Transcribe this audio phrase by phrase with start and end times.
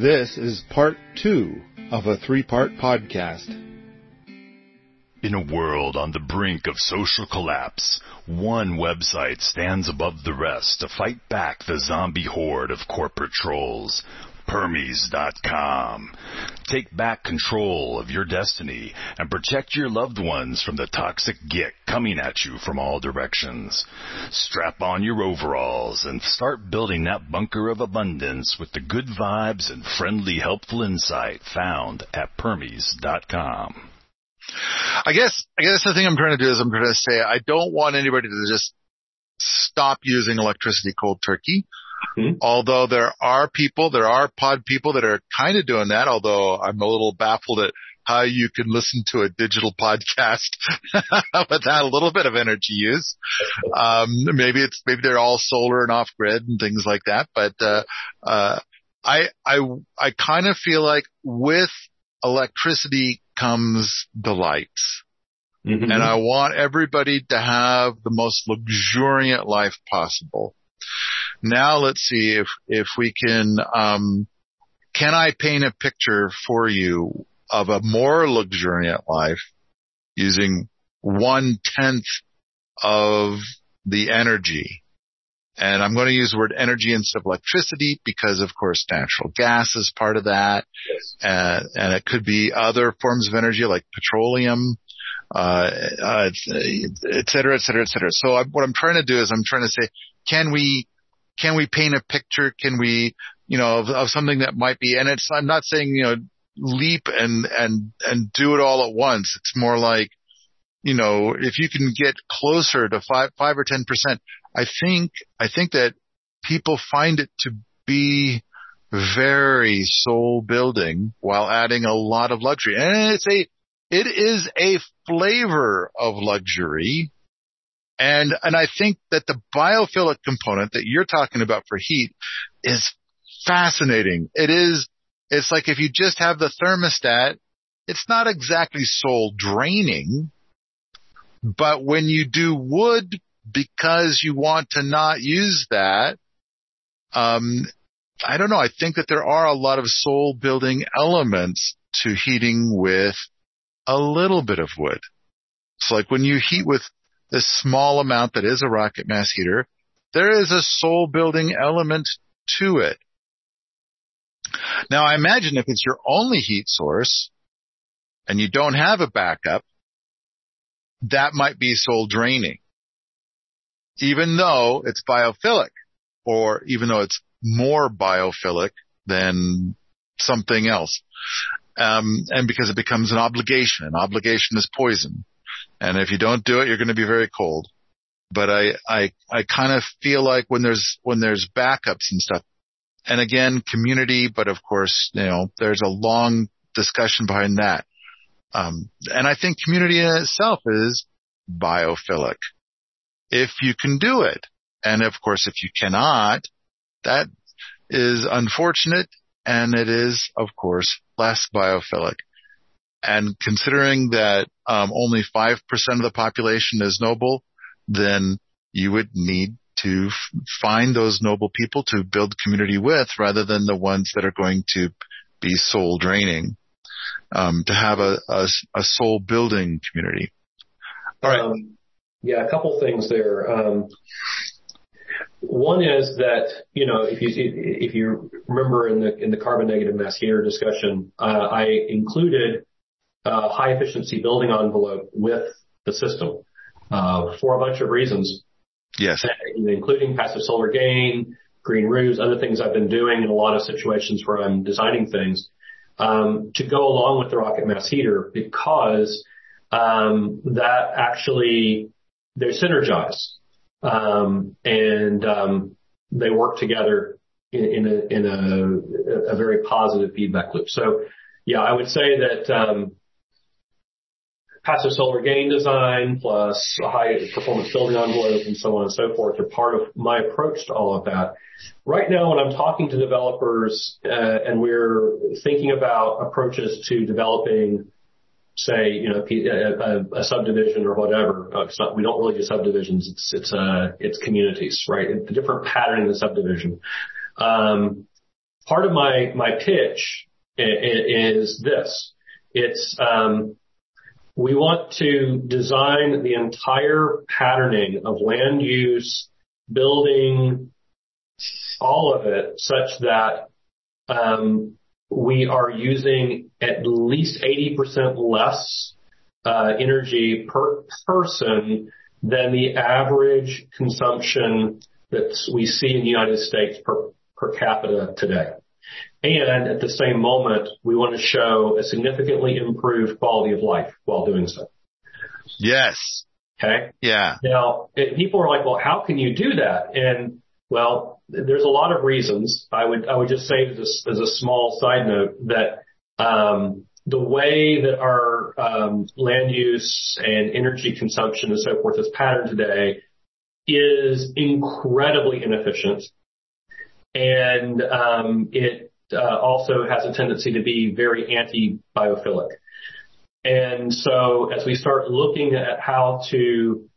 [0.00, 3.50] This is part two of a three part podcast.
[5.22, 10.80] In a world on the brink of social collapse, one website stands above the rest
[10.80, 14.02] to fight back the zombie horde of corporate trolls.
[14.50, 16.12] Permies.com.
[16.66, 21.74] Take back control of your destiny and protect your loved ones from the toxic gick
[21.86, 23.86] coming at you from all directions.
[24.30, 29.72] Strap on your overalls and start building that bunker of abundance with the good vibes
[29.72, 33.88] and friendly helpful insight found at Permies.com.
[35.06, 37.20] I guess, I guess the thing I'm trying to do is I'm trying to say
[37.20, 38.74] I don't want anybody to just
[39.38, 41.66] stop using electricity cold turkey.
[42.18, 42.38] Mm-hmm.
[42.40, 46.56] Although there are people, there are pod people that are kind of doing that, although
[46.56, 47.72] I'm a little baffled at
[48.04, 50.48] how you can listen to a digital podcast
[51.50, 53.16] without a little bit of energy use.
[53.76, 57.28] Um, maybe it's, maybe they're all solar and off grid and things like that.
[57.34, 57.84] But, uh,
[58.22, 58.58] uh,
[59.04, 59.60] I, I,
[59.98, 61.70] I kind of feel like with
[62.24, 65.04] electricity comes delights.
[65.66, 65.90] Mm-hmm.
[65.90, 70.54] And I want everybody to have the most luxuriant life possible.
[71.42, 74.26] Now let's see if, if we can, um,
[74.94, 79.40] can I paint a picture for you of a more luxuriant life
[80.16, 80.68] using
[81.00, 82.04] one tenth
[82.82, 83.38] of
[83.86, 84.82] the energy?
[85.56, 89.30] And I'm going to use the word energy instead of electricity because of course natural
[89.34, 90.64] gas is part of that.
[90.90, 91.16] Yes.
[91.22, 94.76] Uh, and it could be other forms of energy like petroleum,
[95.34, 95.70] uh,
[96.02, 96.30] uh,
[97.12, 98.08] et cetera, et cetera, et cetera.
[98.10, 99.88] So I, what I'm trying to do is I'm trying to say,
[100.26, 100.86] can we
[101.40, 102.52] can we paint a picture?
[102.58, 103.14] Can we,
[103.46, 106.16] you know, of, of something that might be, and it's, I'm not saying, you know,
[106.56, 109.36] leap and, and, and do it all at once.
[109.40, 110.10] It's more like,
[110.82, 113.84] you know, if you can get closer to five, five or 10%,
[114.54, 115.94] I think, I think that
[116.44, 117.50] people find it to
[117.86, 118.42] be
[118.92, 122.74] very soul building while adding a lot of luxury.
[122.76, 123.48] And it's a,
[123.90, 127.10] it is a flavor of luxury
[128.00, 132.12] and, and I think that the biophilic component that you're talking about for heat
[132.64, 132.94] is
[133.46, 134.30] fascinating.
[134.34, 134.88] It is,
[135.28, 137.36] it's like if you just have the thermostat,
[137.86, 140.30] it's not exactly soul draining,
[141.42, 143.20] but when you do wood
[143.52, 146.16] because you want to not use that,
[147.12, 147.66] um,
[148.26, 148.56] I don't know.
[148.56, 153.16] I think that there are a lot of soul building elements to heating with
[153.86, 155.00] a little bit of wood.
[155.78, 156.82] It's like when you heat with
[157.30, 159.66] this small amount that is a rocket mass heater,
[160.12, 162.08] there is a soul building element
[162.58, 162.98] to it.
[164.90, 167.30] Now I imagine if it's your only heat source
[168.26, 169.64] and you don't have a backup,
[171.02, 172.58] that might be soul draining.
[173.98, 175.70] Even though it's biophilic
[176.24, 178.70] or even though it's more biophilic
[179.06, 179.76] than
[180.18, 181.02] something else.
[181.76, 183.86] Um, and because it becomes an obligation.
[183.86, 185.24] An obligation is poison.
[185.80, 187.66] And if you don't do it, you're going to be very cold.
[188.32, 192.42] But I, I, I kind of feel like when there's, when there's backups and stuff,
[193.06, 197.86] and again, community, but of course, you know, there's a long discussion behind that.
[198.52, 201.06] Um, and I think community in itself is
[201.50, 202.36] biophilic.
[203.30, 204.46] If you can do it.
[204.84, 206.42] And of course, if you cannot,
[207.04, 207.28] that
[207.88, 209.08] is unfortunate
[209.44, 212.16] and it is, of course, less biophilic.
[213.02, 217.42] And considering that um, only 5% of the population is noble,
[217.88, 218.38] then
[218.72, 223.64] you would need to f- find those noble people to build community with rather than
[223.64, 224.90] the ones that are going to
[225.40, 226.56] be soul draining.
[227.32, 230.32] Um, to have a, a, a, soul building community.
[231.22, 231.40] All right.
[231.40, 231.78] Um,
[232.22, 233.48] yeah, a couple things there.
[233.48, 233.88] Um,
[235.40, 239.68] one is that you know if you if you remember in the in the carbon
[239.68, 242.66] negative mass heater discussion, uh, I included
[243.30, 245.52] uh, high efficiency building envelope with
[245.86, 246.42] the system
[246.90, 248.42] uh, for a bunch of reasons.
[248.98, 249.24] Yes.
[249.56, 253.62] Including passive solar gain, green roofs, other things I've been doing in a lot of
[253.62, 255.48] situations where I'm designing things
[255.98, 259.24] um, to go along with the rocket mass heater because
[259.70, 261.90] um, that actually
[262.36, 263.34] they're synergized
[263.82, 265.76] um, and um,
[266.10, 267.18] they work together
[267.52, 270.68] in, in, a, in a, a, very positive feedback loop.
[270.68, 271.04] So
[271.44, 272.92] yeah, I would say that um,
[274.64, 279.40] passive solar gain design plus high performance building envelope and so on and so forth
[279.40, 281.34] are part of my approach to all of that.
[281.84, 285.12] Right now, when I'm talking to developers uh, and we're
[285.42, 287.86] thinking about approaches to developing,
[288.56, 292.42] say, you know, a, a, a subdivision or whatever, uh, not, we don't really do
[292.42, 293.08] subdivisions.
[293.10, 295.08] It's it's uh, it's communities, right?
[295.26, 296.80] The different pattern in the subdivision.
[297.36, 298.06] Um,
[298.66, 300.26] part of my, my pitch
[300.58, 302.12] is this.
[302.52, 303.56] It's, um,
[304.36, 309.28] we want to design the entire patterning of land use,
[309.70, 310.72] building,
[311.80, 313.48] all of it such that
[314.08, 314.76] um,
[315.10, 318.94] we are using at least 80% less
[319.44, 321.90] uh, energy per person
[322.22, 324.80] than the average consumption
[325.10, 328.50] that we see in the United States per, per capita today.
[329.22, 333.92] And at the same moment, we want to show a significantly improved quality of life
[334.06, 334.70] while doing so.
[335.58, 336.24] Yes.
[336.62, 336.92] Okay.
[337.00, 337.36] Yeah.
[337.42, 339.94] Now, people are like, well, how can you do that?
[339.94, 340.40] And
[340.70, 342.66] well, there's a lot of reasons.
[342.72, 345.82] I would I would just say as a, as a small side note that
[346.22, 352.08] um, the way that our um, land use and energy consumption and so forth is
[352.14, 353.02] patterned today
[353.66, 356.04] is incredibly inefficient,
[357.14, 362.50] and um, it uh, also has a tendency to be very anti-biophilic.
[363.44, 366.88] And so, as we start looking at how to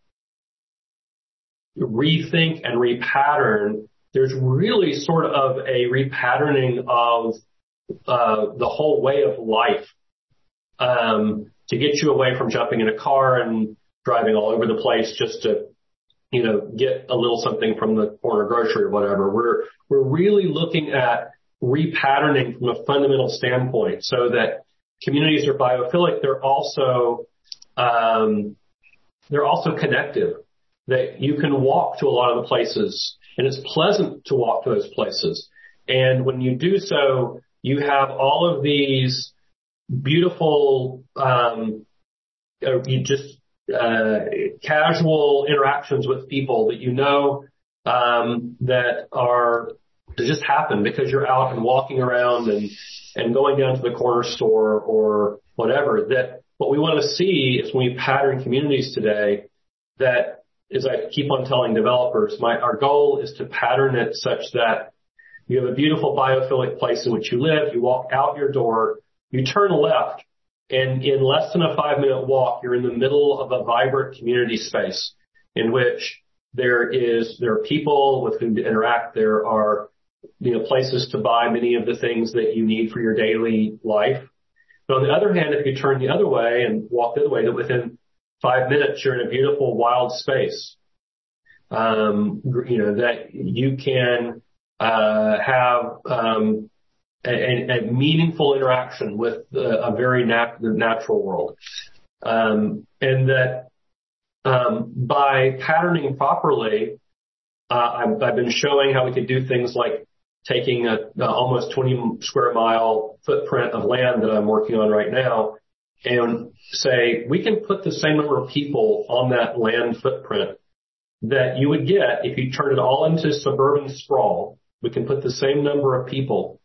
[1.77, 7.35] rethink and repattern, there's really sort of a repatterning of
[8.07, 9.85] uh, the whole way of life
[10.79, 14.75] um, to get you away from jumping in a car and driving all over the
[14.81, 15.67] place just to,
[16.31, 19.31] you know, get a little something from the corner grocery or whatever.
[19.31, 21.31] We're we're really looking at
[21.63, 24.65] repatterning from a fundamental standpoint so that
[25.03, 26.21] communities are biophilic.
[26.21, 27.25] They're also
[27.77, 28.57] um,
[29.29, 30.33] they're also connective
[30.87, 34.65] that you can walk to a lot of the places and it's pleasant to walk
[34.65, 35.49] to those places.
[35.87, 39.33] And when you do so, you have all of these
[40.01, 41.85] beautiful, um,
[42.65, 43.37] uh, you just
[43.73, 44.19] uh,
[44.61, 47.45] casual interactions with people that you know
[47.85, 49.69] um, that are
[50.17, 52.69] that just happen because you're out and walking around and
[53.15, 56.07] and going down to the corner store or whatever.
[56.09, 59.45] That what we want to see is when we pattern communities today
[59.99, 64.41] that is I keep on telling developers, my, our goal is to pattern it such
[64.53, 64.93] that
[65.47, 68.99] you have a beautiful biophilic place in which you live, you walk out your door,
[69.29, 70.23] you turn left,
[70.69, 74.17] and in less than a five minute walk, you're in the middle of a vibrant
[74.17, 75.13] community space
[75.55, 76.21] in which
[76.53, 79.15] there is, there are people with whom to interact.
[79.15, 79.89] There are,
[80.39, 83.79] you know, places to buy many of the things that you need for your daily
[83.83, 84.23] life.
[84.87, 87.29] But on the other hand, if you turn the other way and walk the other
[87.29, 87.97] way, that within
[88.41, 90.75] five minutes, you're in a beautiful wild space.
[91.71, 94.41] Um, you know, that you can,
[94.79, 96.69] uh, have, um,
[97.25, 101.57] a, a, meaningful interaction with a, a very nat- natural world.
[102.21, 103.69] Um, and that,
[104.45, 106.99] um, by patterning properly,
[107.69, 110.05] uh, I've, I've, been showing how we could do things like
[110.45, 115.11] taking a, a almost 20 square mile footprint of land that I'm working on right
[115.11, 115.55] now
[116.05, 120.57] and say, we can put the same number of people on that land footprint
[121.23, 124.59] that you would get if you turn it all into suburban sprawl.
[124.81, 126.59] We can put the same number of people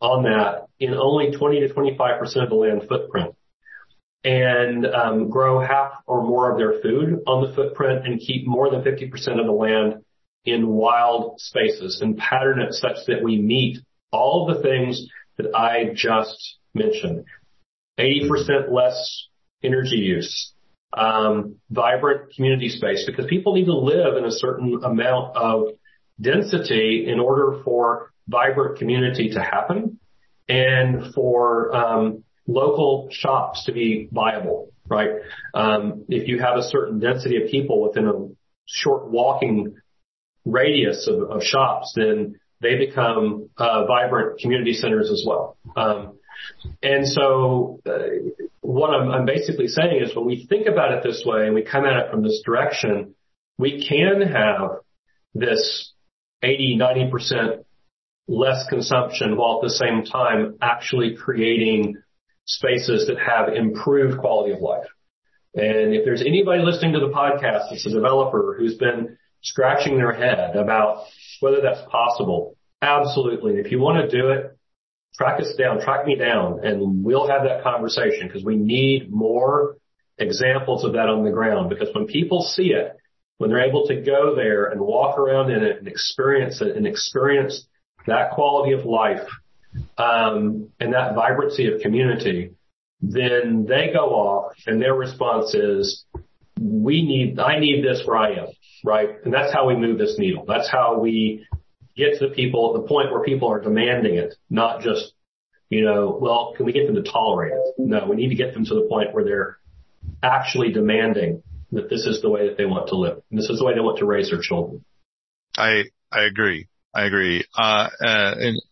[0.00, 3.34] on that in only 20 to 25% of the land footprint
[4.22, 8.70] and um, grow half or more of their food on the footprint and keep more
[8.70, 10.03] than 50% of the land
[10.44, 13.78] in wild spaces and pattern it such that we meet
[14.12, 15.06] all the things
[15.38, 17.24] that I just mentioned.
[17.98, 19.28] 80% less
[19.62, 20.52] energy use,
[20.96, 25.68] um, vibrant community space because people need to live in a certain amount of
[26.20, 29.98] density in order for vibrant community to happen
[30.48, 35.10] and for um, local shops to be viable, right?
[35.54, 38.28] Um, if you have a certain density of people within a
[38.66, 39.76] short walking
[40.44, 45.56] radius of, of shops, then they become uh, vibrant community centers as well.
[45.76, 46.18] Um,
[46.82, 51.22] and so uh, what I'm, I'm basically saying is when we think about it this
[51.24, 53.14] way and we come at it from this direction,
[53.58, 54.78] we can have
[55.34, 55.92] this
[56.42, 57.64] 80, 90%
[58.26, 61.96] less consumption while at the same time actually creating
[62.46, 64.86] spaces that have improved quality of life.
[65.54, 70.12] And if there's anybody listening to the podcast that's a developer who's been scratching their
[70.12, 71.04] head about
[71.40, 73.54] whether that's possible, absolutely.
[73.54, 74.56] If you want to do it,
[75.16, 79.76] track us down, track me down, and we'll have that conversation because we need more
[80.18, 81.68] examples of that on the ground.
[81.70, 82.96] Because when people see it,
[83.38, 86.86] when they're able to go there and walk around in it and experience it and
[86.86, 87.66] experience
[88.06, 89.26] that quality of life,
[89.98, 92.52] um, and that vibrancy of community,
[93.00, 96.04] then they go off and their response is,
[96.60, 98.46] we need, I need this where I am,
[98.84, 99.08] right?
[99.24, 100.44] And that's how we move this needle.
[100.46, 101.46] That's how we
[101.96, 105.12] get to the people, the point where people are demanding it, not just,
[105.70, 107.74] you know, well, can we get them to tolerate it?
[107.78, 109.58] No, we need to get them to the point where they're
[110.22, 113.22] actually demanding that this is the way that they want to live.
[113.30, 114.84] And this is the way they want to raise their children.
[115.56, 116.68] I, I agree.
[116.94, 117.44] I agree.
[117.56, 118.62] Uh, uh, and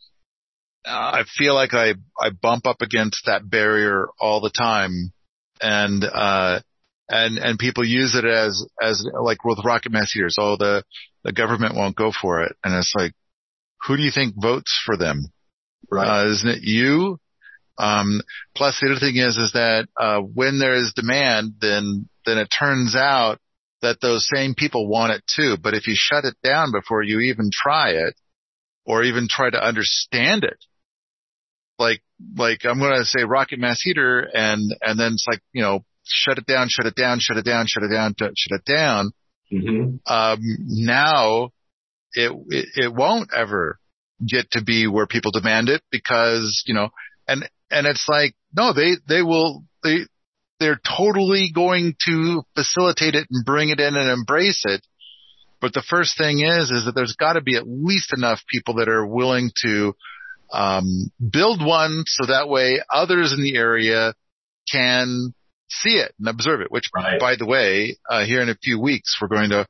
[0.84, 5.12] I feel like I, I bump up against that barrier all the time
[5.60, 6.60] and, uh,
[7.12, 10.38] and, and people use it as, as like with rocket mass heaters.
[10.40, 10.82] Oh, the,
[11.22, 12.56] the government won't go for it.
[12.64, 13.12] And it's like,
[13.86, 15.30] who do you think votes for them?
[15.90, 16.22] Right.
[16.22, 17.18] Uh, isn't it you?
[17.78, 18.22] Um,
[18.56, 22.48] plus the other thing is, is that, uh, when there is demand, then, then it
[22.48, 23.38] turns out
[23.82, 25.56] that those same people want it too.
[25.62, 28.14] But if you shut it down before you even try it
[28.86, 30.64] or even try to understand it,
[31.78, 32.02] like,
[32.36, 35.84] like I'm going to say rocket mass heater and, and then it's like, you know,
[36.04, 39.12] shut it down, shut it down, shut it down, shut it down, shut it down.
[39.52, 40.12] Mm-hmm.
[40.12, 41.50] Um, now
[42.14, 43.78] it, it, it won't ever
[44.26, 46.88] get to be where people demand it because, you know,
[47.26, 50.00] and, and it's like, no, they, they will, they,
[50.60, 54.80] they're totally going to facilitate it and bring it in and embrace it.
[55.60, 58.74] But the first thing is, is that there's got to be at least enough people
[58.74, 59.94] that are willing to
[60.52, 64.14] um, build one so that way others in the area
[64.70, 65.34] can
[65.82, 66.70] see it and observe it.
[66.70, 67.18] Which, right.
[67.18, 69.66] by the way, uh, here in a few weeks we're going to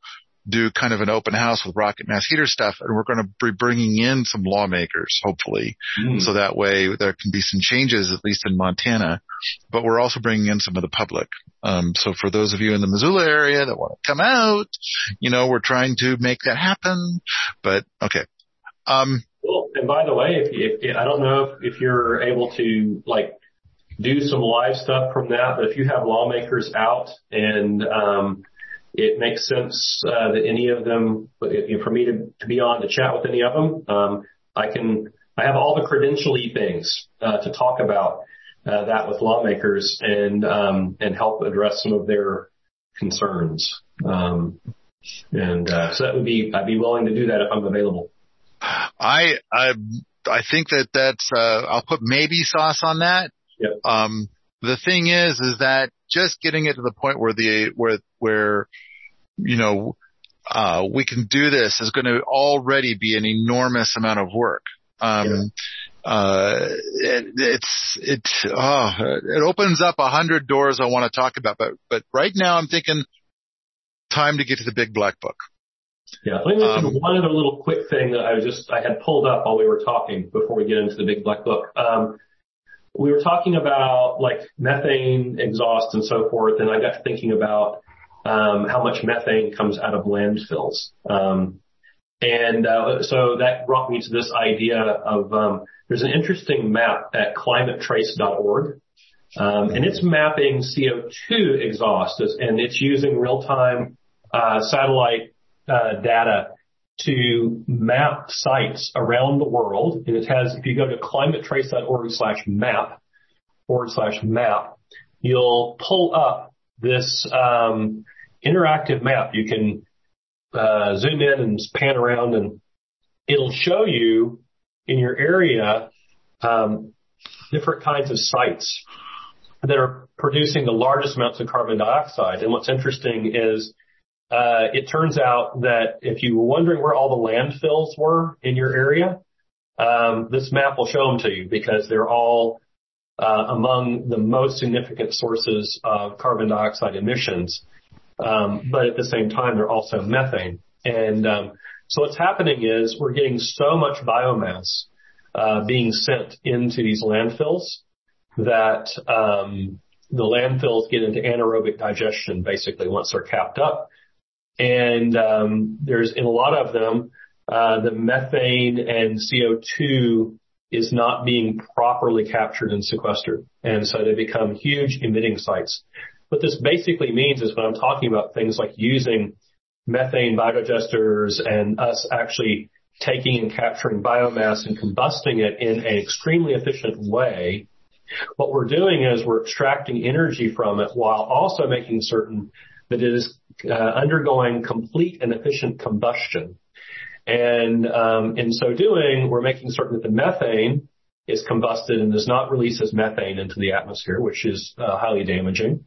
[0.48, 3.30] do kind of an open house with rocket mass heater stuff and we're going to
[3.40, 6.20] be bringing in some lawmakers hopefully mm.
[6.20, 9.20] so that way there can be some changes at least in Montana
[9.70, 11.28] but we're also bringing in some of the public
[11.62, 14.66] um, so for those of you in the Missoula area that want to come out
[15.20, 17.20] you know we're trying to make that happen
[17.62, 18.24] but okay
[18.88, 22.50] um well and by the way if, if I don't know if, if you're able
[22.56, 23.38] to like
[24.00, 28.42] do some live stuff from that but if you have lawmakers out and um
[28.94, 32.88] it makes sense uh, that any of them, for me to, to be on to
[32.88, 33.84] chat with any of them.
[33.88, 34.22] Um,
[34.54, 38.20] I can, I have all the credentially things uh, to talk about
[38.66, 42.48] uh, that with lawmakers and um, and help address some of their
[42.98, 43.80] concerns.
[44.04, 44.60] Um,
[45.32, 48.10] and uh, so that would be, I'd be willing to do that if I'm available.
[48.60, 49.72] I I
[50.26, 53.32] I think that that's uh, I'll put maybe sauce on that.
[53.62, 53.80] Yep.
[53.84, 54.28] Um,
[54.60, 58.68] the thing is, is that just getting it to the point where the where where
[59.36, 59.96] you know
[60.50, 64.64] uh, we can do this is going to already be an enormous amount of work.
[65.00, 65.52] Um,
[66.04, 66.10] yeah.
[66.10, 71.34] uh, it, it's, it, oh, it opens up a hundred doors I want to talk
[71.36, 73.04] about, but, but right now I'm thinking
[74.12, 75.36] time to get to the big black book.
[76.24, 76.40] Yeah.
[76.44, 79.00] Let me mention um, one other little quick thing that I was just, I had
[79.00, 81.66] pulled up while we were talking before we get into the big black book.
[81.76, 82.18] Um,
[82.94, 87.32] we were talking about like methane exhaust and so forth, and I got to thinking
[87.32, 87.82] about
[88.24, 90.90] um, how much methane comes out of landfills.
[91.08, 91.60] Um,
[92.20, 97.10] and uh, so that brought me to this idea of um, there's an interesting map
[97.14, 98.80] at climatetrace.org,
[99.36, 103.96] um, and it's mapping CO2 exhaust, and it's using real-time
[104.32, 105.34] uh, satellite
[105.68, 106.51] uh, data
[107.04, 110.04] to map sites around the world.
[110.06, 113.00] And it has, if you go to climatetrace.org slash map,
[113.66, 114.76] forward slash map,
[115.20, 118.04] you'll pull up this um,
[118.44, 119.30] interactive map.
[119.34, 119.86] You can
[120.52, 122.60] uh, zoom in and pan around, and
[123.26, 124.40] it'll show you
[124.86, 125.90] in your area
[126.42, 126.92] um,
[127.52, 128.84] different kinds of sites
[129.62, 132.42] that are producing the largest amounts of carbon dioxide.
[132.42, 133.72] And what's interesting is
[134.32, 138.56] uh, it turns out that if you were wondering where all the landfills were in
[138.56, 139.20] your area,
[139.78, 142.60] um, this map will show them to you because they're all
[143.18, 147.62] uh, among the most significant sources of carbon dioxide emissions.
[148.18, 150.60] Um, but at the same time, they're also methane.
[150.84, 151.52] And um,
[151.88, 154.84] so what's happening is we're getting so much biomass
[155.34, 157.64] uh, being sent into these landfills
[158.38, 163.90] that um, the landfills get into anaerobic digestion basically once they're capped up.
[164.58, 167.10] And um, there's in a lot of them,
[167.50, 170.38] uh, the methane and CO2
[170.70, 173.46] is not being properly captured and sequestered.
[173.62, 175.82] And so they become huge emitting sites.
[176.28, 179.34] What this basically means is when I'm talking about things like using
[179.86, 186.54] methane biodigesters and us actually taking and capturing biomass and combusting it in an extremely
[186.54, 187.66] efficient way,
[188.36, 192.50] what we're doing is we're extracting energy from it while also making certain
[192.88, 193.38] that it is
[193.68, 196.58] uh, undergoing complete and efficient combustion.
[197.26, 200.88] And um, in so doing, we're making certain that the methane
[201.28, 205.24] is combusted and does not release as methane into the atmosphere, which is uh, highly
[205.24, 205.84] damaging.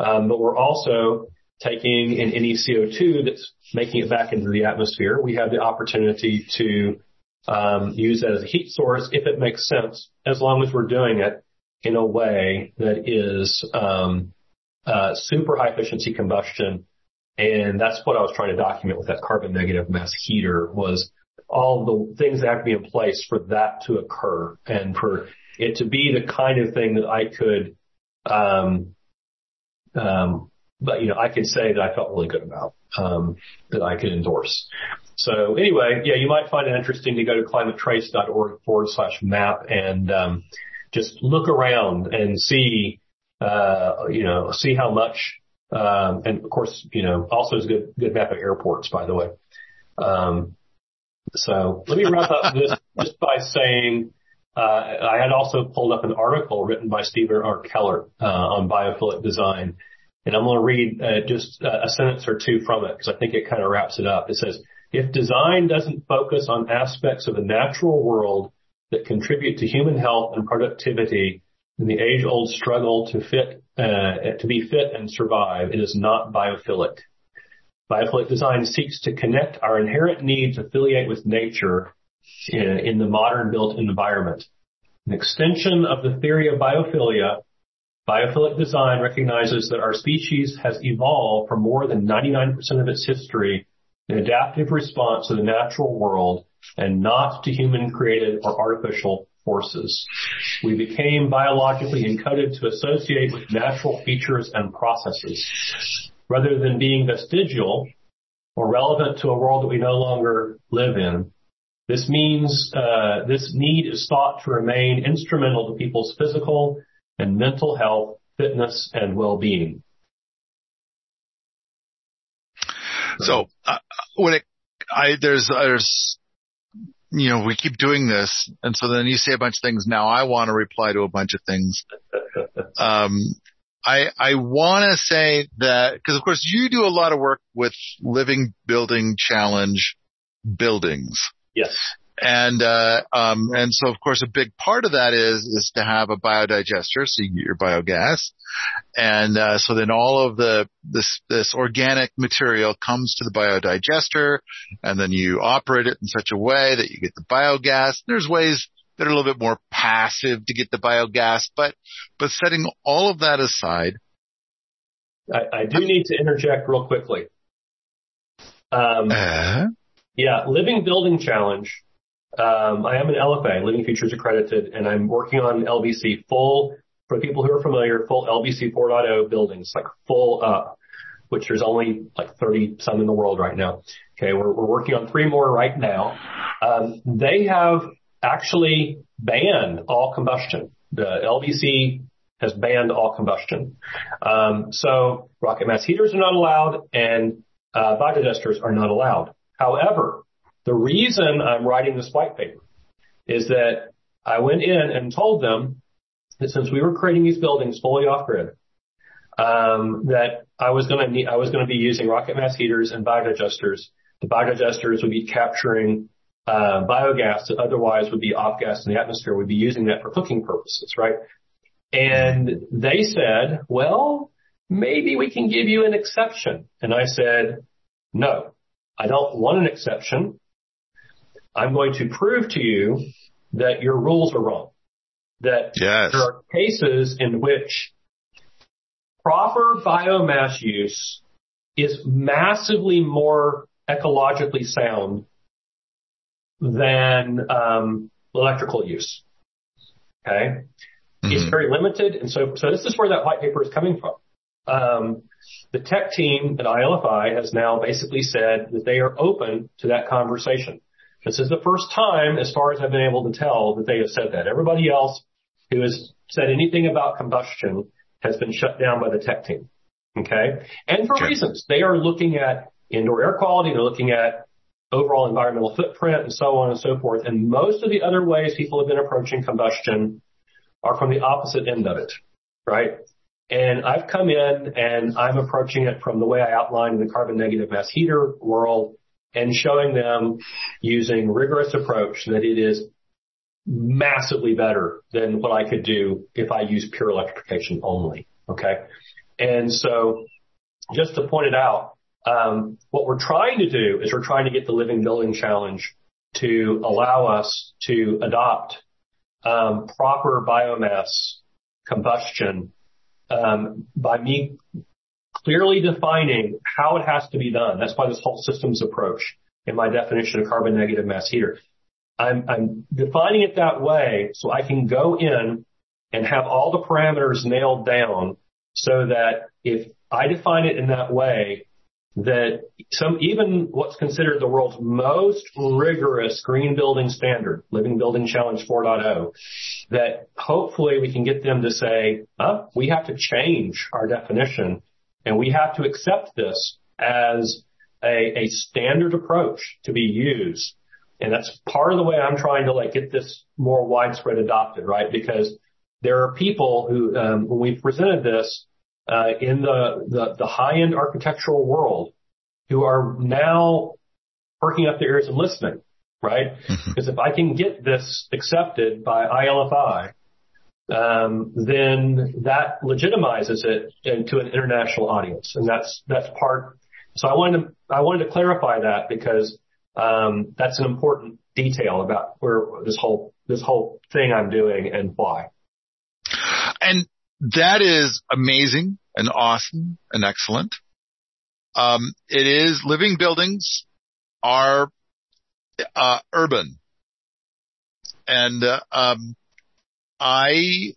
[0.00, 1.26] Um, but we're also
[1.60, 5.20] taking in any CO2 that's making it back into the atmosphere.
[5.20, 7.00] We have the opportunity to
[7.48, 10.86] um, use it as a heat source if it makes sense, as long as we're
[10.86, 11.44] doing it
[11.82, 14.32] in a way that is um,
[14.86, 16.86] uh, super high efficiency combustion.
[17.38, 21.10] And that's what I was trying to document with that carbon negative mass heater was
[21.48, 25.28] all the things that have to be in place for that to occur and for
[25.58, 27.76] it to be the kind of thing that I could,
[28.26, 28.94] um,
[29.94, 33.36] um, but you know, I could say that I felt really good about, um,
[33.70, 34.68] that I could endorse.
[35.16, 39.66] So anyway, yeah, you might find it interesting to go to climatetrace.org forward slash map
[39.68, 40.44] and, um,
[40.92, 43.00] just look around and see,
[43.40, 47.68] uh, you know, see how much, um, and of course, you know, also is a
[47.68, 49.28] good, good map of airports, by the way.
[49.98, 50.56] Um,
[51.34, 54.12] so let me wrap up this just by saying,
[54.56, 57.62] uh, I had also pulled up an article written by Stephen R.
[57.62, 59.76] Kellert uh, on biophilic design,
[60.24, 63.18] and I'm going to read uh, just a sentence or two from it because I
[63.18, 64.30] think it kind of wraps it up.
[64.30, 64.60] It says,
[64.90, 68.52] "If design doesn't focus on aspects of the natural world
[68.90, 71.42] that contribute to human health and productivity
[71.78, 76.32] in the age-old struggle to fit uh, to be fit and survive, it is not
[76.32, 76.98] biophilic."
[77.90, 81.94] Biophilic design seeks to connect our inherent need to affiliate with nature
[82.48, 84.44] in, in the modern built environment.
[85.06, 87.38] An extension of the theory of biophilia,
[88.06, 93.66] biophilic design recognizes that our species has evolved for more than 99% of its history
[94.08, 96.44] in adaptive response to the natural world
[96.76, 100.06] and not to human created or artificial forces.
[100.62, 105.40] We became biologically encoded to associate with natural features and processes
[106.28, 107.88] rather than being vestigial
[108.56, 111.32] or relevant to a world that we no longer live in.
[111.88, 116.82] This means uh, this need is thought to remain instrumental to people's physical
[117.18, 119.82] and mental health, fitness, and well-being.
[123.20, 123.78] So uh,
[124.16, 124.42] when it,
[124.94, 126.18] I there's there's
[127.10, 129.86] you know we keep doing this, and so then you say a bunch of things.
[129.86, 131.84] Now I want to reply to a bunch of things.
[132.76, 133.34] Um,
[133.84, 137.40] I, I want to say that, because of course you do a lot of work
[137.54, 139.96] with living building challenge
[140.44, 141.18] buildings.
[141.54, 141.74] Yes.
[142.20, 145.84] And, uh, um, and so of course a big part of that is, is to
[145.84, 148.30] have a biodigester, so you get your biogas.
[148.96, 154.38] And, uh, so then all of the, this, this organic material comes to the biodigester
[154.82, 158.02] and then you operate it in such a way that you get the biogas.
[158.06, 161.74] There's ways that are a little bit more passive to get the biogas, but,
[162.18, 163.94] but setting all of that aside.
[165.32, 167.26] I, I do need to interject real quickly.
[168.72, 169.66] Um, uh,
[170.16, 171.72] yeah, Living Building Challenge.
[172.36, 176.76] Um, I am an LFA, Living Futures Accredited, and I'm working on LBC full,
[177.08, 180.78] for people who are familiar, full LBC 4.0 buildings, like full up,
[181.30, 183.82] which there's only like 30 some in the world right now.
[184.18, 186.18] Okay, we're, we're working on three more right now.
[186.60, 187.82] Um, they have
[188.22, 190.72] actually banned all combustion.
[190.92, 192.02] The LBC
[192.40, 193.76] has banned all combustion.
[194.22, 197.42] Um, so rocket mass heaters are not allowed and
[197.74, 199.34] uh, biodigesters are not allowed.
[199.58, 200.22] However,
[200.68, 202.60] the reason I'm writing this white paper
[203.26, 203.88] is that
[204.24, 205.80] I went in and told them
[206.40, 208.50] that since we were creating these buildings fully off grid,
[209.38, 212.92] um, that I was going to I was going to be using rocket mass heaters
[212.92, 213.80] and biodigesters.
[214.20, 216.10] The biodigesters would be capturing
[216.46, 220.02] uh, biogas that otherwise would be off gas in the atmosphere, We'd be using that
[220.02, 221.14] for cooking purposes, right?
[221.94, 224.30] And they said, well,
[224.68, 226.68] maybe we can give you an exception.
[226.82, 227.64] And I said,
[228.12, 228.52] no,
[228.98, 230.40] I don't want an exception.
[231.58, 233.10] I'm going to prove to you
[233.54, 234.70] that your rules are wrong.
[235.40, 236.12] That yes.
[236.12, 237.92] there are cases in which
[239.22, 241.20] proper biomass use
[241.76, 245.24] is massively more ecologically sound
[246.60, 249.22] than um, electrical use.
[250.26, 251.32] Okay, mm-hmm.
[251.32, 254.14] it's very limited, and so so this is where that white paper is coming from.
[254.66, 255.22] Um,
[255.72, 260.08] the tech team at ILFI has now basically said that they are open to that
[260.08, 260.80] conversation.
[261.24, 263.98] This is the first time, as far as I've been able to tell, that they
[263.98, 264.46] have said that.
[264.46, 265.22] Everybody else
[265.70, 269.68] who has said anything about combustion has been shut down by the tech team.
[270.16, 271.26] Okay, and for okay.
[271.26, 274.46] reasons they are looking at indoor air quality, they're looking at
[274.90, 277.24] overall environmental footprint and so on and so forth.
[277.24, 280.22] And most of the other ways people have been approaching combustion
[280.82, 282.12] are from the opposite end of it,
[282.66, 282.98] right?
[283.50, 287.12] And I've come in and I'm approaching it from the way I outlined in the
[287.12, 288.96] carbon negative mass heater world
[289.34, 290.38] and showing them
[290.80, 292.84] using rigorous approach that it is
[293.66, 298.26] massively better than what I could do if I use pure electrification only.
[298.48, 298.84] Okay.
[299.38, 300.24] And so
[300.94, 301.92] just to point it out,
[302.26, 305.94] um, what we're trying to do is we're trying to get the Living Building Challenge
[306.36, 308.78] to allow us to adopt
[309.44, 311.36] um, proper biomass
[311.86, 312.72] combustion
[313.30, 314.56] um, by me
[315.44, 317.78] clearly defining how it has to be done.
[317.78, 321.58] That's why this whole systems approach in my definition of carbon negative mass heater.
[322.18, 325.64] I'm, I'm defining it that way so I can go in
[326.12, 328.36] and have all the parameters nailed down
[328.74, 331.66] so that if I define it in that way,
[332.16, 338.66] that some, even what's considered the world's most rigorous green building standard, Living Building Challenge
[338.68, 339.32] 4.0,
[339.90, 344.82] that hopefully we can get them to say, huh, we have to change our definition
[345.24, 347.62] and we have to accept this as
[348.02, 350.74] a, a standard approach to be used.
[351.20, 354.86] And that's part of the way I'm trying to like get this more widespread adopted,
[354.86, 355.10] right?
[355.10, 355.56] Because
[356.02, 358.66] there are people who, um, when we presented this,
[359.08, 362.12] uh, in the, the, the high-end architectural world
[362.68, 363.94] who are now
[364.60, 365.80] perking up their ears and listening,
[366.22, 366.52] right?
[366.68, 366.90] Mm-hmm.
[366.90, 370.12] Because if I can get this accepted by ILFI,
[370.94, 376.78] um, then that legitimizes it into an international audience, and that's that's part.
[377.16, 379.58] So I wanted to I wanted to clarify that because
[379.96, 385.12] um, that's an important detail about where this whole this whole thing I'm doing and
[385.14, 385.48] why.
[386.80, 387.06] And
[387.40, 390.74] that is amazing and awesome and excellent.
[391.74, 393.84] Um, it is living buildings
[394.42, 394.90] are
[395.94, 396.78] uh, urban,
[398.26, 399.36] and uh, um,
[400.20, 400.92] I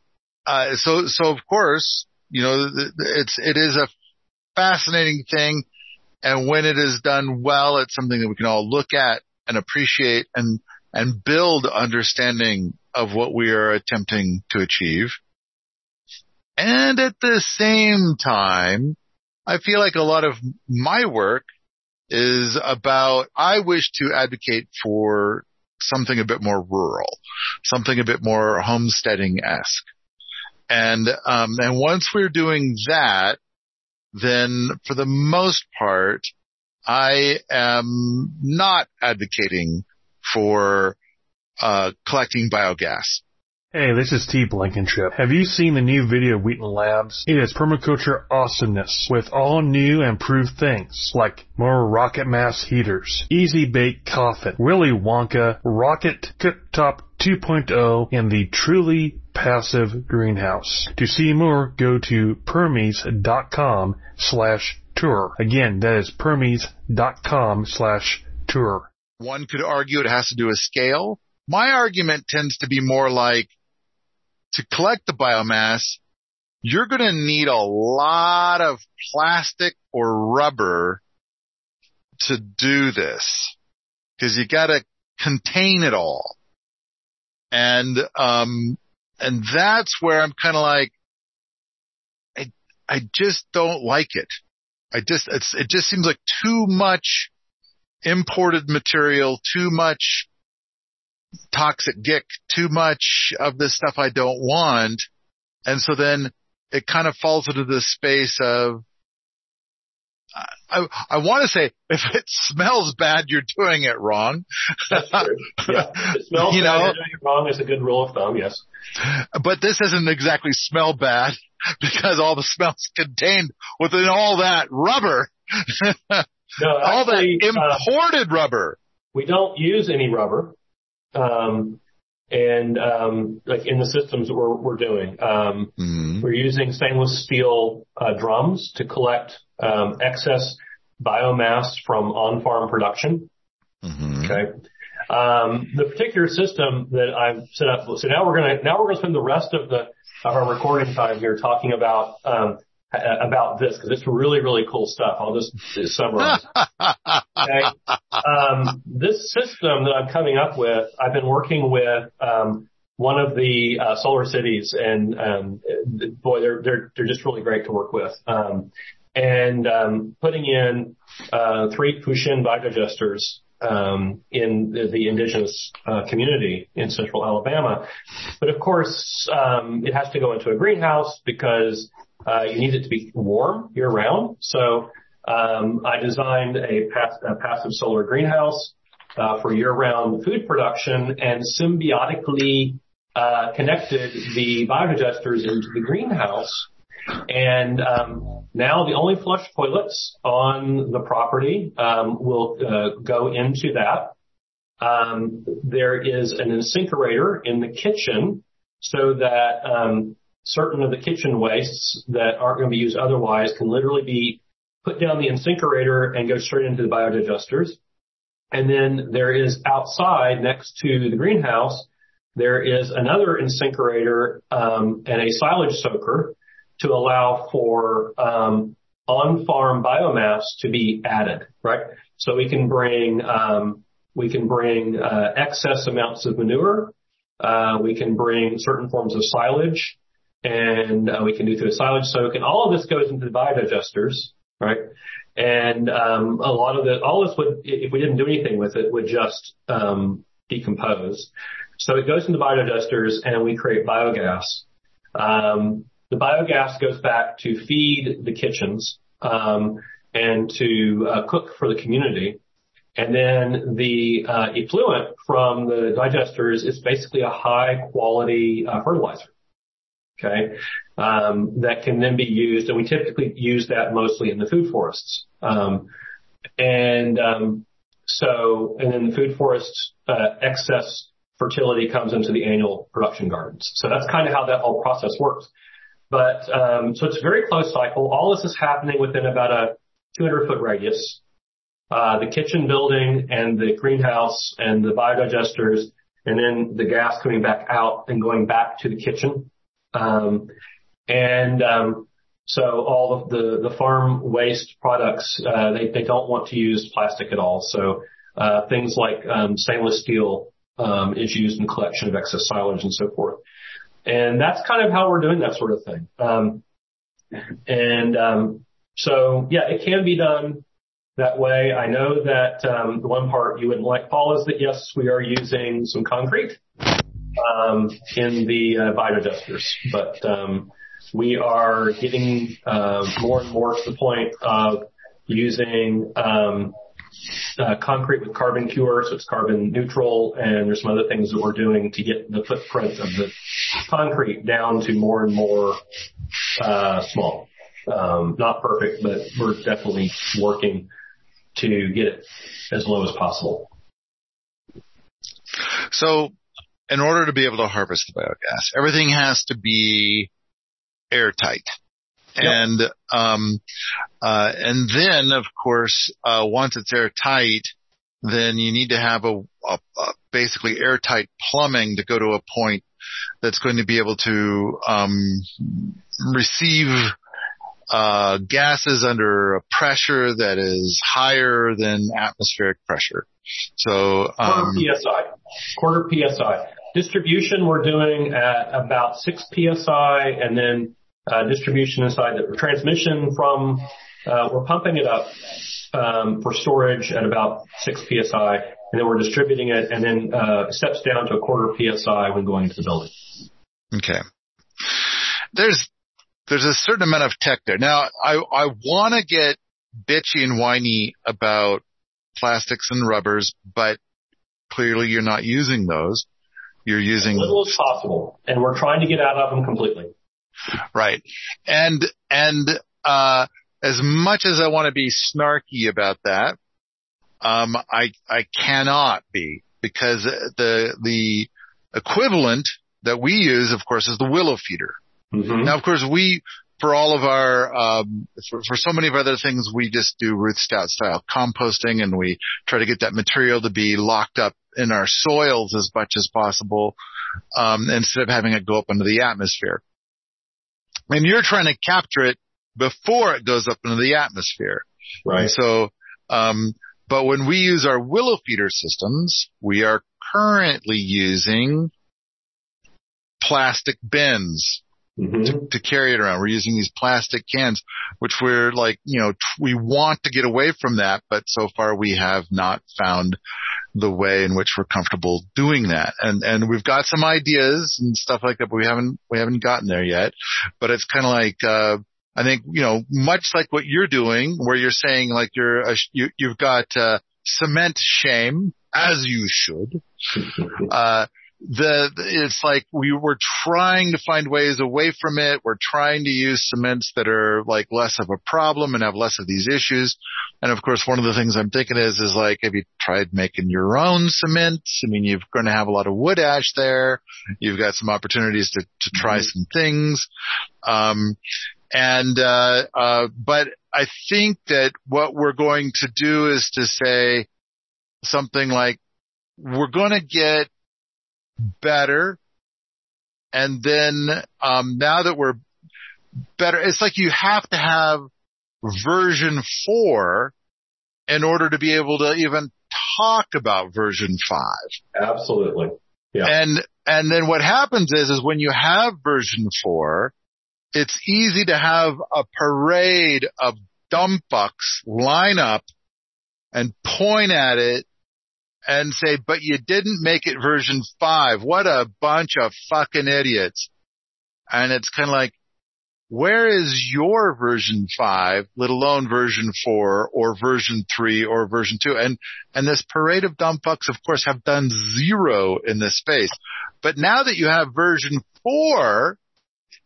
[0.46, 3.88] uh, so so of course you know it's it is a
[4.56, 5.64] fascinating thing,
[6.24, 9.58] and when it is done well, it's something that we can all look at and
[9.58, 10.60] appreciate and
[10.94, 15.10] and build understanding of what we are attempting to achieve.
[16.58, 18.96] And at the same time,
[19.48, 20.36] I feel like a lot of
[20.68, 21.46] my work
[22.10, 25.46] is about, I wish to advocate for
[25.82, 27.20] something a bit more rural,
[27.64, 29.86] something a bit more homesteading-esque.
[30.70, 33.38] And, um, and once we're doing that,
[34.14, 36.22] then for the most part,
[36.86, 39.84] I am not advocating
[40.34, 40.96] for,
[41.60, 43.22] uh, collecting biogas.
[43.74, 44.44] Hey, this is T.
[44.44, 45.14] Blankenship.
[45.14, 47.24] Have you seen the new video of Wheaton Labs?
[47.26, 53.26] It is permaculture awesomeness with all new and proved things like more rocket mass heaters,
[53.30, 60.90] easy bake coffin, Willy Wonka, rocket cooktop 2.0, and the truly passive greenhouse.
[60.98, 65.32] To see more, go to permies.com slash tour.
[65.40, 68.92] Again, that is permies.com slash tour.
[69.20, 71.22] One could argue it has to do with scale.
[71.48, 73.48] My argument tends to be more like
[74.54, 75.98] to collect the biomass,
[76.62, 78.80] you're going to need a lot of
[79.12, 81.02] plastic or rubber
[82.22, 83.56] to do this
[84.18, 84.84] because you got to
[85.20, 86.38] contain it all.
[87.52, 88.78] And, um,
[89.20, 90.92] and that's where I'm kind of like,
[92.38, 92.52] I,
[92.88, 94.28] I just don't like it.
[94.94, 97.30] I just, it's, it just seems like too much
[98.04, 100.28] imported material, too much
[101.54, 105.02] toxic gick, too much of this stuff I don't want.
[105.66, 106.32] And so then
[106.72, 108.84] it kind of falls into this space of,
[110.70, 114.46] I, I want to say if it smells bad, you're doing it wrong.
[114.90, 115.38] That's true.
[115.68, 115.92] Yeah.
[115.94, 118.16] If it smells you bad, know, you're doing it wrong is a good rule of
[118.16, 118.64] thumb, yes.
[119.44, 121.34] But this doesn't exactly smell bad
[121.82, 125.30] because all the smells contained within all that rubber.
[125.82, 126.24] no, actually,
[126.62, 128.78] all that imported uh, rubber.
[129.14, 130.56] We don't use any rubber.
[131.14, 131.80] Um,
[132.32, 136.22] and um, like in the systems that we're, we're doing, um, mm-hmm.
[136.22, 140.56] we're using stainless steel uh, drums to collect um, excess
[141.04, 143.30] biomass from on-farm production.
[143.84, 144.26] Mm-hmm.
[144.26, 144.52] Okay.
[145.10, 147.86] Um, the particular system that I've set up.
[147.98, 149.90] So now we're gonna now we're gonna spend the rest of the
[150.24, 152.60] of our recording time here talking about um,
[152.94, 155.16] about this because it's really, really cool stuff.
[155.20, 155.56] I'll just
[155.96, 156.46] summarize.
[156.80, 157.64] okay.
[158.12, 163.36] Um, this system that I'm coming up with, I've been working with, um, one of
[163.36, 165.62] the uh, solar cities and, um,
[166.22, 168.14] boy, they're, they're, they're just really great to work with.
[168.28, 168.72] Um,
[169.16, 170.96] and, um, putting in,
[171.34, 177.88] uh, three Puxin biodigesters, um, in the, the indigenous uh, community in central Alabama.
[178.40, 181.90] But of course, um, it has to go into a greenhouse because
[182.26, 184.38] uh, you need it to be warm year round.
[184.40, 184.92] So
[185.28, 188.74] um, I designed a, pass- a, passive solar greenhouse
[189.18, 192.80] uh, for year-round food production and symbiotically
[193.16, 196.68] uh, connected the biodigesters into the greenhouse.
[197.28, 203.74] And um, now the only flush toilets on the property um, will uh, go into
[203.74, 204.14] that.
[204.82, 208.44] um, there is an incinerator in the kitchen
[208.80, 213.54] so that um, certain of the kitchen wastes that aren't going to be used otherwise
[213.58, 214.42] can literally be
[214.84, 217.70] put down the incinerator and go straight into the biodigesters.
[218.52, 221.86] And then there is outside next to the greenhouse,
[222.36, 226.36] there is another incinerator um, and a silage soaker
[226.80, 228.76] to allow for um,
[229.08, 231.82] on-farm biomass to be added, right?
[232.18, 236.94] So we can bring um, we can bring uh, excess amounts of manure.
[237.40, 239.98] Uh, we can bring certain forms of silage,
[240.44, 242.36] and uh, we can do through a silage soak.
[242.36, 244.14] And all of this goes into the biodigesters,
[244.60, 244.78] right?
[245.36, 248.76] And um, a lot of the all this would, if we didn't do anything with
[248.76, 251.32] it, would just um, decompose.
[251.78, 254.44] So it goes into biodigesters, and we create biogas.
[255.16, 259.80] Um, the biogas goes back to feed the kitchens um,
[260.14, 262.40] and to uh, cook for the community.
[262.98, 269.30] And then the uh, effluent from the digesters is basically a high quality uh, fertilizer.
[270.24, 270.56] Okay,
[270.98, 274.72] um, that can then be used, and we typically use that mostly in the food
[274.72, 275.26] forests.
[275.42, 275.88] Um,
[276.58, 277.66] and um,
[278.06, 281.08] so, and then the food forests uh, excess
[281.40, 283.72] fertility comes into the annual production gardens.
[283.76, 285.50] So that's kind of how that whole process works.
[286.12, 288.12] But um, so it's a very close cycle.
[288.12, 289.76] All this is happening within about a
[290.18, 291.22] 200 foot radius.
[291.90, 295.86] Uh, the kitchen building and the greenhouse and the biodigesters,
[296.26, 299.50] and then the gas coming back out and going back to the kitchen.
[299.94, 300.48] Um,
[301.08, 302.08] and um,
[302.46, 306.92] so all of the the farm waste products, uh, they they don't want to use
[306.94, 307.62] plastic at all.
[307.62, 308.04] So
[308.36, 312.94] uh, things like um, stainless steel um, is used in collection of excess silage and
[312.94, 313.40] so forth.
[314.06, 316.08] And that's kind of how we're doing that sort of thing.
[316.18, 316.64] Um,
[317.68, 320.66] and um, so, yeah, it can be done
[321.18, 321.72] that way.
[321.72, 325.10] I know that um, the one part you wouldn't like, Paul, is that yes, we
[325.10, 326.58] are using some concrete
[327.38, 330.72] um, in the uh, biodigesters, but um,
[331.14, 334.84] we are getting uh, more and more to the point of
[335.26, 336.74] using um,
[337.60, 341.42] uh, concrete with carbon cure, so it's carbon neutral, and there's some other things that
[341.42, 343.32] we're doing to get the footprint of the
[343.90, 345.76] concrete down to more and more
[346.62, 347.48] uh, small.
[347.92, 350.90] Um, not perfect, but we're definitely working
[351.58, 352.26] to get it
[352.72, 353.70] as low as possible.
[355.92, 356.32] So,
[356.92, 360.30] in order to be able to harvest the biogas, everything has to be
[361.10, 361.64] airtight.
[362.36, 363.60] And, um,
[364.22, 367.64] uh, and then of course, uh, once it's airtight,
[368.22, 372.42] then you need to have a, a, a, basically airtight plumbing to go to a
[372.54, 372.84] point
[373.42, 375.42] that's going to be able to, um,
[376.34, 376.88] receive,
[377.90, 383.26] uh, gases under a pressure that is higher than atmospheric pressure.
[383.76, 385.24] So, um, quarter psi,
[385.78, 386.68] quarter psi.
[386.94, 390.96] Distribution we're doing at about six psi, and then
[391.32, 393.80] uh, distribution inside the transmission from,
[394.26, 395.28] uh, we're pumping it up
[395.94, 400.72] um, for storage at about 6 psi, and then we're distributing it, and then uh,
[400.72, 403.12] steps down to a quarter psi when going to the building.
[403.96, 404.20] Okay.
[405.54, 405.90] There's
[406.48, 407.78] there's a certain amount of tech there.
[407.78, 409.58] Now, I I want to get
[410.08, 411.84] bitchy and whiny about
[412.38, 414.00] plastics and rubbers, but
[414.72, 416.26] clearly you're not using those.
[416.86, 420.14] You're using as little as possible, and we're trying to get out of them completely.
[420.94, 421.22] Right.
[421.66, 422.70] And, and,
[423.04, 423.48] uh,
[423.84, 426.58] as much as I want to be snarky about that,
[427.42, 431.48] um, I, I cannot be because the, the
[431.96, 432.68] equivalent
[433.04, 434.94] that we use, of course, is the willow feeder.
[435.34, 435.64] Mm-hmm.
[435.64, 436.44] Now, of course, we,
[436.82, 440.36] for all of our, um, for, for, so many of other things, we just do
[440.36, 444.54] Ruth Stout style composting and we try to get that material to be locked up
[444.76, 446.96] in our soils as much as possible,
[447.56, 449.82] um, instead of having it go up into the atmosphere
[451.12, 452.38] and you're trying to capture it
[452.78, 454.84] before it goes up into the atmosphere.
[455.26, 455.42] Right.
[455.42, 455.90] And so,
[456.30, 456.74] um,
[457.08, 461.92] but when we use our willow feeder systems, we are currently using
[463.42, 464.84] plastic bins
[465.22, 465.44] mm-hmm.
[465.44, 466.40] to, to, carry it around.
[466.40, 467.84] We're using these plastic cans,
[468.20, 471.96] which we're like, you know, we want to get away from that, but so far
[471.96, 473.38] we have not found
[473.94, 476.14] the way in which we're comfortable doing that.
[476.20, 479.64] And, and we've got some ideas and stuff like that, but we haven't, we haven't
[479.64, 480.34] gotten there yet.
[480.80, 481.98] But it's kind of like, uh,
[482.36, 485.96] I think, you know, much like what you're doing, where you're saying like you're, a,
[486.14, 490.02] you, you've got, uh, cement shame, as you should.
[490.92, 491.26] Uh,
[491.70, 495.62] the, it's like we were trying to find ways away from it.
[495.64, 499.38] We're trying to use cements that are like less of a problem and have less
[499.40, 500.18] of these issues.
[500.62, 503.30] And of course, one of the things I'm thinking is, is like, have you tried
[503.32, 504.82] making your own cement?
[505.04, 507.22] I mean, you're going to have a lot of wood ash there.
[507.60, 509.44] You've got some opportunities to, to try mm-hmm.
[509.44, 510.28] some things.
[510.84, 511.38] Um,
[511.94, 517.48] and, uh, uh, but I think that what we're going to do is to say
[518.24, 519.00] something like,
[519.58, 520.70] we're going to get
[521.82, 522.38] better.
[523.54, 524.30] And then,
[524.62, 525.56] um, now that we're
[526.58, 528.22] better, it's like you have to have
[529.06, 530.54] version four
[531.28, 532.72] in order to be able to even
[533.20, 535.30] talk about version five.
[535.30, 535.90] Absolutely.
[536.34, 536.46] Yeah.
[536.48, 540.34] And, and then what happens is, is when you have version four,
[540.94, 543.76] it's easy to have a parade of
[544.10, 545.84] dumb fucks line up
[546.74, 548.06] and point at it
[548.88, 551.62] and say, but you didn't make it version five.
[551.64, 553.90] What a bunch of fucking idiots.
[554.72, 555.54] And it's kind of like,
[556.30, 562.16] where is your version five, let alone version four or version three or version two?
[562.18, 562.38] And,
[562.74, 566.52] and this parade of dumb fucks, of course, have done zero in this space.
[567.04, 569.38] But now that you have version four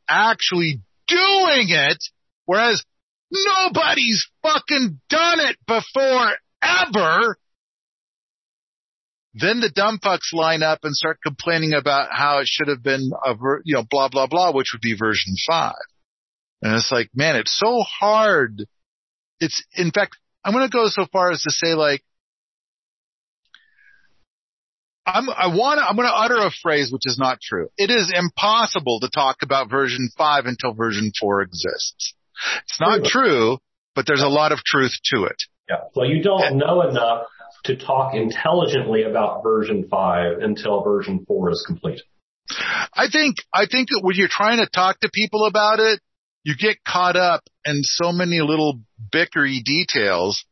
[0.10, 2.04] actually doing it,
[2.46, 2.84] whereas
[3.32, 6.32] nobody's fucking done it before
[6.64, 7.38] ever,
[9.38, 13.12] then the dumb fucks line up and start complaining about how it should have been
[13.24, 15.74] a, ver- you know, blah, blah, blah, which would be version five.
[16.62, 18.64] And it's like, man, it's so hard.
[19.42, 22.02] It's, in fact, I'm going to go so far as to say like,
[25.06, 27.68] I'm, I want to, I'm going to utter a phrase which is not true.
[27.78, 32.16] It is impossible to talk about version five until version four exists.
[32.64, 33.58] It's not true,
[33.96, 35.44] but there's a lot of truth to it.
[35.70, 35.82] Yeah.
[35.94, 37.28] Well, you don't know enough
[37.64, 42.02] to talk intelligently about version five until version four is complete.
[42.94, 46.00] I think, I think that when you're trying to talk to people about it,
[46.44, 48.82] you get caught up in so many little
[49.14, 50.46] bickery details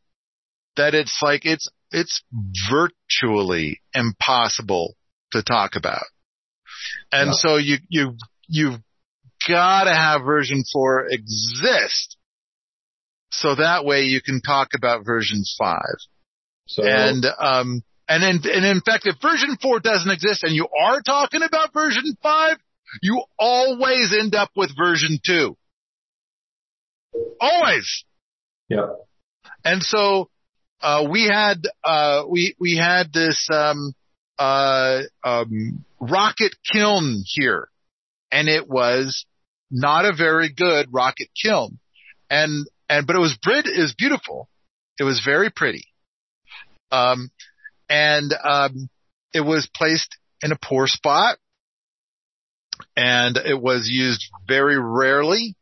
[0.76, 2.24] that it's like, it's, it's
[2.68, 4.96] virtually impossible
[5.30, 6.02] to talk about.
[7.12, 7.34] And yeah.
[7.34, 8.16] so you, you,
[8.48, 8.80] you've
[9.48, 12.16] gotta have version four exist.
[13.30, 15.98] So that way you can talk about versions five.
[16.66, 20.66] So, and, um, and in, and in fact, if version four doesn't exist and you
[20.68, 22.56] are talking about version five,
[23.02, 25.56] you always end up with version two.
[27.40, 28.04] Always.
[28.68, 28.86] Yeah.
[29.64, 30.30] And so,
[30.80, 33.92] uh, we had, uh, we, we had this, um,
[34.38, 37.68] uh, um, rocket kiln here
[38.30, 39.26] and it was
[39.70, 41.78] not a very good rocket kiln.
[42.28, 44.48] And, and, but it was, it was beautiful.
[44.98, 45.84] It was very pretty.
[46.94, 47.30] Um,
[47.88, 48.88] and, um,
[49.32, 51.38] it was placed in a poor spot
[52.96, 55.54] and it was used very rarely.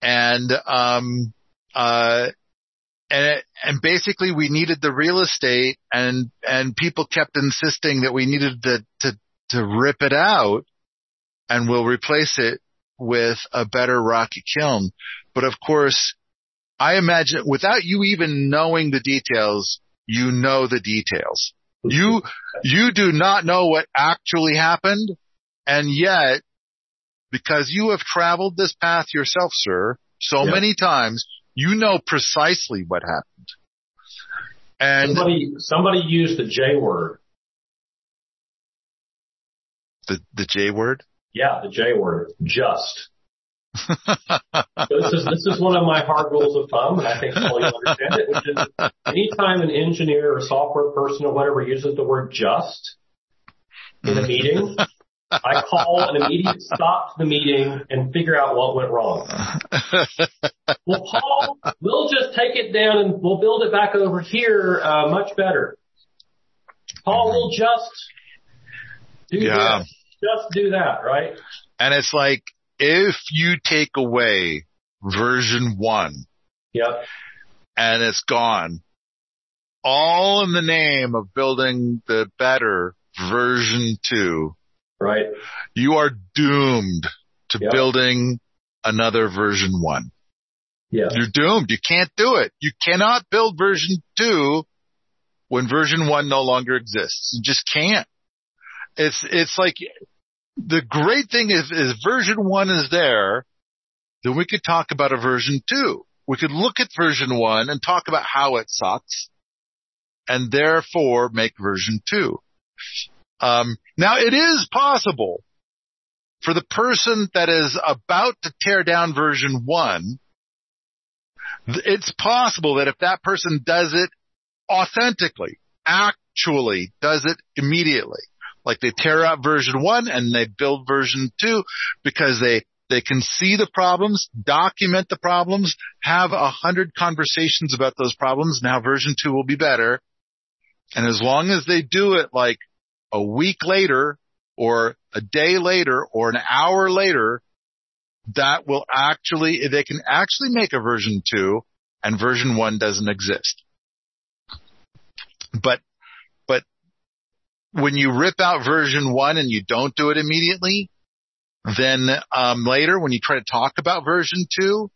[0.00, 1.32] And, um,
[1.74, 2.28] uh,
[3.08, 8.12] and, it, and basically we needed the real estate and, and people kept insisting that
[8.12, 9.18] we needed to, to,
[9.50, 10.64] to rip it out
[11.48, 12.60] and we'll replace it
[12.98, 14.90] with a better rocket kiln.
[15.34, 16.14] But of course,
[16.78, 21.52] I imagine without you even knowing the details, you know the details.
[21.84, 22.22] You,
[22.62, 25.10] you do not know what actually happened.
[25.66, 26.42] And yet,
[27.30, 33.02] because you have traveled this path yourself, sir, so many times, you know precisely what
[33.02, 33.48] happened.
[34.78, 37.18] And somebody, somebody used the J word.
[40.08, 41.04] The, the J word?
[41.32, 42.32] Yeah, the J word.
[42.42, 43.08] Just.
[43.74, 47.58] This is this is one of my hard rules of thumb, and I think all
[47.58, 48.28] you understand it.
[48.28, 52.96] Which is, anytime an engineer or software person or whatever uses the word "just"
[54.04, 54.76] in a meeting,
[55.30, 59.26] I call an immediate stop to the meeting and figure out what went wrong.
[60.86, 65.08] well, Paul, we'll just take it down and we'll build it back over here uh,
[65.08, 65.78] much better.
[67.04, 67.90] Paul, we'll just
[69.30, 69.78] do yeah.
[69.78, 69.94] this.
[70.22, 71.32] Just do that, right?
[71.80, 72.42] And it's like
[72.82, 74.66] if you take away
[75.02, 76.24] version one,
[76.72, 77.04] yep.
[77.76, 78.82] and it's gone,
[79.84, 82.96] all in the name of building the better
[83.30, 84.56] version two,
[85.00, 85.26] right?
[85.76, 87.06] You are doomed
[87.50, 87.70] to yep.
[87.70, 88.40] building
[88.84, 90.10] another version one.
[90.90, 91.12] Yes.
[91.14, 91.70] You're doomed.
[91.70, 92.52] You can't do it.
[92.60, 94.64] You cannot build version two
[95.48, 97.32] when version one no longer exists.
[97.32, 98.06] You just can't.
[98.96, 99.76] It's, it's like
[100.56, 103.44] the great thing is, is version one is there,
[104.24, 106.04] then we could talk about a version two.
[106.26, 109.28] We could look at version one and talk about how it sucks
[110.28, 112.38] and therefore make version two.
[113.40, 115.42] Um, now it is possible
[116.42, 120.18] for the person that is about to tear down version one,
[121.66, 124.10] it's possible that if that person does it
[124.70, 128.22] authentically, actually does it immediately,
[128.64, 131.64] like they tear out version one and they build version two
[132.04, 137.94] because they, they can see the problems, document the problems, have a hundred conversations about
[137.98, 138.60] those problems.
[138.62, 140.00] Now version two will be better.
[140.94, 142.58] And as long as they do it like
[143.12, 144.18] a week later
[144.56, 147.42] or a day later or an hour later,
[148.36, 151.62] that will actually, they can actually make a version two
[152.02, 153.62] and version one doesn't exist.
[155.52, 155.80] But,
[157.72, 160.90] when you rip out version one and you don't do it immediately,
[161.76, 164.90] then um, later when you try to talk about version two,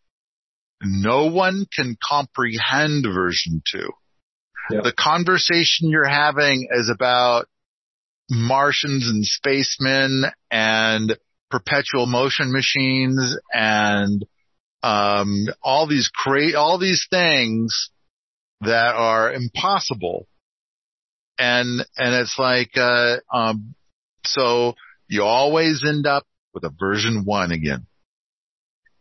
[0.83, 3.89] no one can comprehend version two.
[4.83, 7.47] The conversation you're having is about
[8.29, 11.17] Martians and spacemen and
[11.51, 14.27] perpetual motion machines and
[14.83, 17.91] um, all these cra- all these things
[18.61, 20.27] that are impossible.
[21.39, 23.75] And and it's like uh, um,
[24.25, 24.75] so
[25.09, 26.25] you always end up
[26.55, 27.87] with a version one again.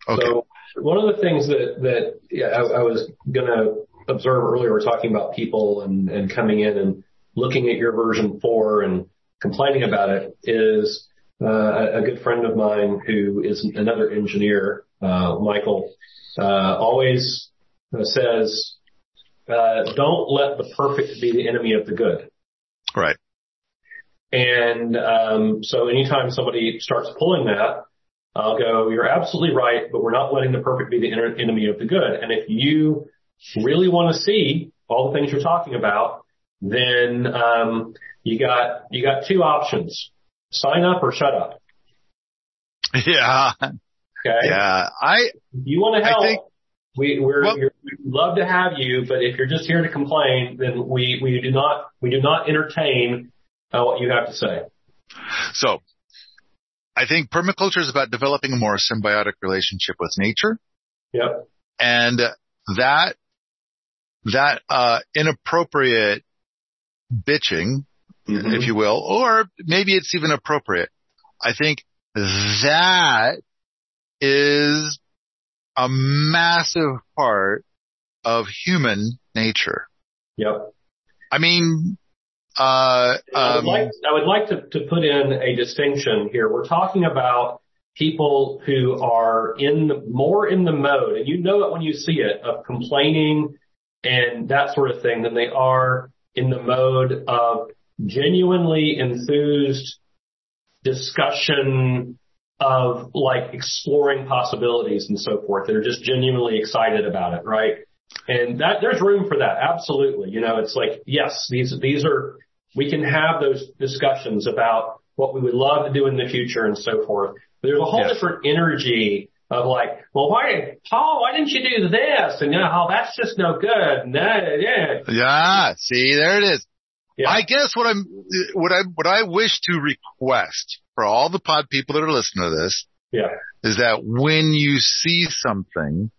[0.08, 0.22] Okay.
[0.22, 3.76] So one of the things that that yeah, I, I was gonna
[4.08, 7.04] observe earlier, we're talking about people and and coming in and
[7.36, 9.08] looking at your version four and
[9.42, 11.08] complaining about it is
[11.42, 15.94] uh, a good friend of mine who is another engineer, uh, Michael,
[16.40, 17.50] uh, always
[18.04, 18.76] says,
[19.48, 22.30] uh, "Don't let the perfect be the enemy of the good."
[22.96, 23.18] Right.
[24.32, 27.84] And um, so anytime somebody starts pulling that,
[28.36, 31.80] I'll go, "You're absolutely right, but we're not letting the perfect be the enemy of
[31.80, 33.08] the good." And if you
[33.64, 36.26] really want to see all the things you're talking about,
[36.62, 37.94] then um,
[38.24, 40.12] you got you got two options:
[40.52, 41.62] sign up or shut up.
[43.06, 43.52] Yeah.
[43.62, 44.48] Okay.
[44.48, 44.90] Yeah.
[45.02, 45.18] I.
[45.54, 46.24] If you want to help.
[46.24, 46.42] Think,
[46.98, 47.58] we we're, well,
[48.04, 51.52] love to have you, but if you're just here to complain, then we we do
[51.52, 53.32] not we do not entertain
[53.72, 54.62] uh, what you have to say.
[55.54, 55.80] So,
[56.96, 60.58] I think permaculture is about developing a more symbiotic relationship with nature.
[61.14, 61.48] Yep.
[61.80, 62.20] And
[62.76, 63.16] that
[64.26, 66.24] that uh, inappropriate
[67.14, 67.86] bitching,
[68.28, 68.54] mm-hmm.
[68.54, 70.90] if you will, or maybe it's even appropriate.
[71.42, 71.84] I think
[72.16, 73.42] that
[74.22, 75.00] is
[75.78, 77.66] a massive part
[78.26, 79.88] of human nature.
[80.38, 80.74] Yep.
[81.32, 81.98] I mean,
[82.58, 86.52] uh, um, I would like, I would like to, to put in a distinction here.
[86.52, 87.62] We're talking about
[87.96, 91.94] people who are in the, more in the mode, and you know it when you
[91.94, 93.56] see it, of complaining
[94.04, 97.70] and that sort of thing than they are in the mode of
[98.06, 100.00] genuinely enthused
[100.84, 102.20] discussion
[102.60, 105.68] of like exploring possibilities and so forth.
[105.68, 107.80] They're just genuinely excited about it, right?
[108.28, 109.58] And that there's room for that.
[109.62, 110.32] Absolutely.
[110.32, 112.38] You know, it's like, yes, these, these are,
[112.76, 116.66] we can have those discussions about what we would love to do in the future
[116.66, 117.36] and so forth.
[117.62, 118.14] But there's a whole yes.
[118.14, 122.42] different energy of like, well, why, Paul, why didn't you do this?
[122.42, 123.72] And you know, oh, that's just no good.
[123.72, 125.02] And yeah.
[125.08, 125.74] Yeah.
[125.78, 126.66] See, there it is.
[127.18, 127.30] Yeah.
[127.30, 128.06] I guess what I'm,
[128.56, 132.50] what I, what I wish to request for all the pod people that are listening
[132.50, 132.88] to this.
[133.12, 133.30] Yeah.
[133.64, 136.12] Is that when you see something,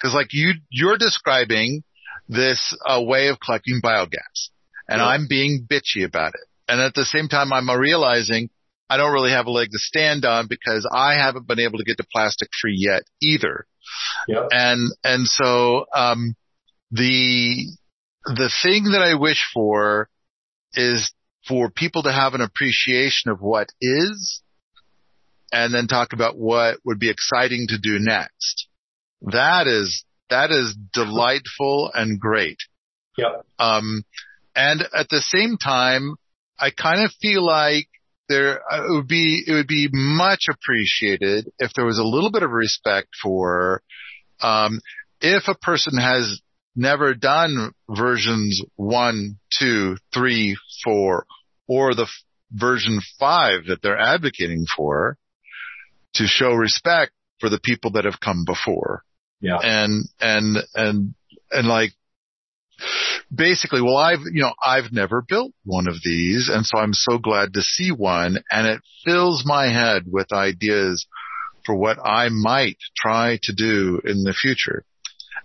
[0.00, 1.82] cause like you, you're describing
[2.28, 4.50] this uh, way of collecting biogas
[4.88, 5.06] and yeah.
[5.06, 6.46] I'm being bitchy about it.
[6.68, 8.50] And at the same time, I'm realizing
[8.88, 11.84] I don't really have a leg to stand on because I haven't been able to
[11.84, 13.66] get to plastic free yet either.
[14.28, 14.48] Yep.
[14.50, 16.34] And, and so, um,
[16.90, 17.66] the,
[18.24, 20.08] the thing that I wish for
[20.74, 21.12] is
[21.46, 24.42] for people to have an appreciation of what is
[25.52, 28.63] and then talk about what would be exciting to do next.
[29.32, 32.58] That is, that is delightful and great.
[33.16, 33.46] Yep.
[33.58, 34.04] Um,
[34.54, 36.16] and at the same time,
[36.58, 37.88] I kind of feel like
[38.28, 42.30] there uh, it would be it would be much appreciated if there was a little
[42.30, 43.82] bit of respect for
[44.40, 44.80] um,
[45.20, 46.40] if a person has
[46.76, 51.26] never done versions one, two, three, four,
[51.68, 52.08] or the f-
[52.50, 55.16] version five that they're advocating for,
[56.14, 59.02] to show respect for the people that have come before.
[59.40, 59.58] Yeah.
[59.62, 61.14] And and and
[61.50, 61.92] and like
[63.34, 66.48] basically, well, I've, you know, I've never built one of these.
[66.52, 71.06] And so I'm so glad to see one and it fills my head with ideas
[71.64, 74.84] for what I might try to do in the future.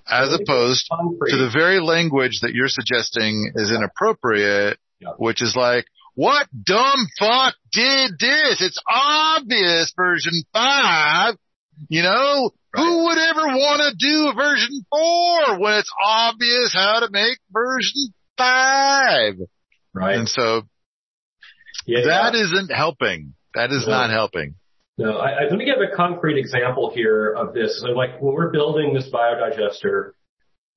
[0.08, 4.80] As opposed to the very language that you're suggesting is inappropriate,
[5.18, 5.86] which is like,
[6.16, 8.62] what dumb fuck did this?
[8.62, 11.36] It's obvious version five.
[11.90, 12.84] You know, right.
[12.84, 18.14] who would ever want to do version four when it's obvious how to make version
[18.38, 19.36] five?
[19.94, 20.16] Right.
[20.18, 20.64] And so
[21.86, 22.62] yeah, that yeah.
[22.62, 23.34] not helping.
[23.56, 23.94] That is no.
[23.94, 24.56] not helping.
[24.98, 27.82] No, I, I, let me give a concrete example here of this.
[27.82, 30.12] So like when we're building this biodigester,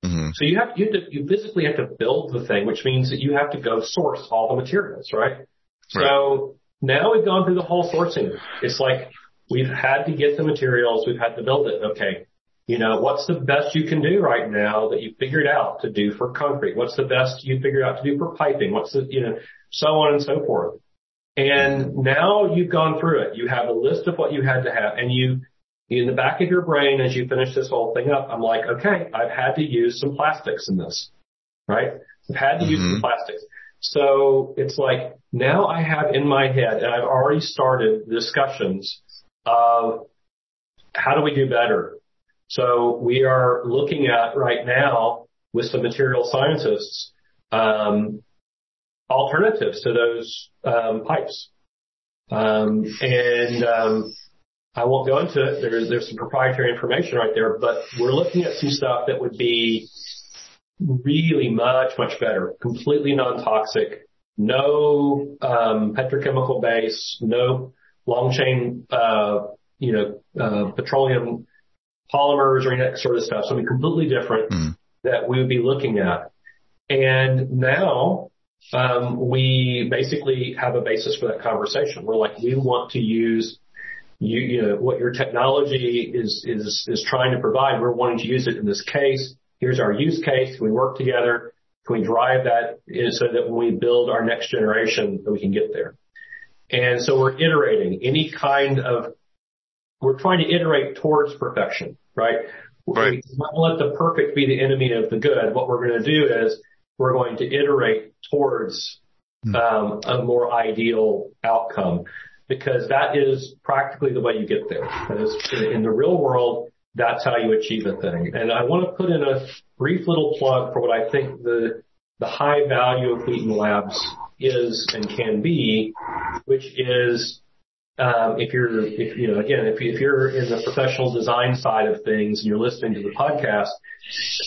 [0.03, 0.29] mm-hmm.
[0.33, 3.09] so you have you have to you physically have to build the thing, which means
[3.09, 5.39] that you have to go source all the materials, right?
[5.39, 5.45] right.
[5.91, 8.31] So now we've gone through the whole sourcing.
[8.61, 9.11] It's like
[9.49, 11.81] we've had to get the materials, we've had to build it.
[11.91, 12.27] Okay,
[12.67, 15.91] you know, what's the best you can do right now that you figured out to
[15.91, 16.77] do for concrete?
[16.77, 18.71] What's the best you figured out to do for piping?
[18.71, 19.37] What's the, you know,
[19.69, 20.79] so on and so forth.
[21.35, 23.35] And now you've gone through it.
[23.35, 25.41] You have a list of what you had to have and you,
[25.89, 28.65] in the back of your brain, as you finish this whole thing up, I'm like,
[28.65, 31.09] okay, I've had to use some plastics in this,
[31.67, 31.93] right?
[32.29, 32.71] I've had to mm-hmm.
[32.71, 33.01] use some mm-hmm.
[33.01, 33.43] plastics.
[33.81, 39.01] So it's like now I have in my head and I've already started discussions
[39.45, 40.07] of
[40.93, 41.97] how do we do better?
[42.47, 47.11] So we are looking at right now with some material scientists,
[47.51, 48.21] um,
[49.09, 51.49] alternatives to those um, pipes.
[52.31, 54.13] Um, and um,
[54.75, 55.61] I won't go into it.
[55.61, 59.37] There's there's some proprietary information right there, but we're looking at some stuff that would
[59.37, 59.87] be
[60.79, 67.73] really much much better, completely non-toxic, no um, petrochemical base, no
[68.05, 69.47] long chain, uh,
[69.79, 71.47] you know, uh, petroleum
[72.13, 73.45] polymers or any that sort of stuff.
[73.45, 74.77] Something completely different mm.
[75.03, 76.31] that we would be looking at.
[76.89, 78.31] And now
[78.73, 82.05] um, we basically have a basis for that conversation.
[82.05, 83.59] We're like, we want to use
[84.19, 87.81] you, you know, what your technology is, is, is trying to provide.
[87.81, 89.35] We're wanting to use it in this case.
[89.59, 90.59] Here's our use case.
[90.59, 91.53] We work together?
[91.85, 92.79] Can we drive that
[93.11, 95.95] so that when we build our next generation that we can get there?
[96.73, 99.13] And so we're iterating any kind of,
[100.01, 102.47] we're trying to iterate towards perfection, right?
[102.85, 103.11] Right.
[103.11, 105.53] We not let the perfect be the enemy of the good.
[105.53, 106.59] What we're going to do is
[106.97, 108.99] we're going to iterate towards
[109.43, 109.55] hmm.
[109.55, 112.05] um, a more ideal outcome
[112.49, 114.89] because that is practically the way you get there.
[115.07, 118.33] That is, in the real world, that's how you achieve a thing.
[118.35, 119.47] And I want to put in a
[119.77, 121.83] brief little plug for what I think the
[122.19, 123.99] the high value of Wheaton Labs
[124.39, 125.93] is and can be,
[126.45, 127.41] which is
[127.99, 131.87] um, if you're, if you know, again, if, if you're in the professional design side
[131.87, 133.69] of things and you're listening to the podcast,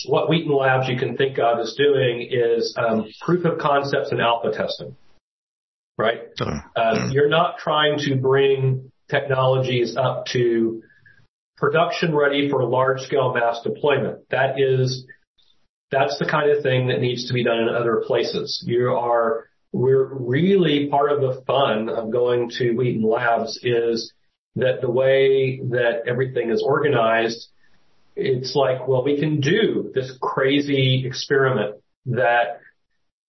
[0.07, 4.21] what Wheaton Labs you can think of as doing is um, proof of concepts and
[4.21, 4.95] alpha testing,
[5.97, 6.19] right?
[6.75, 10.83] Uh, you're not trying to bring technologies up to
[11.55, 14.29] production ready for large scale mass deployment.
[14.29, 15.05] That is,
[15.89, 18.61] that's the kind of thing that needs to be done in other places.
[18.67, 24.13] You are we're really part of the fun of going to Wheaton Labs is
[24.55, 27.47] that the way that everything is organized,
[28.15, 31.75] it's like, well, we can do this crazy experiment
[32.07, 32.61] that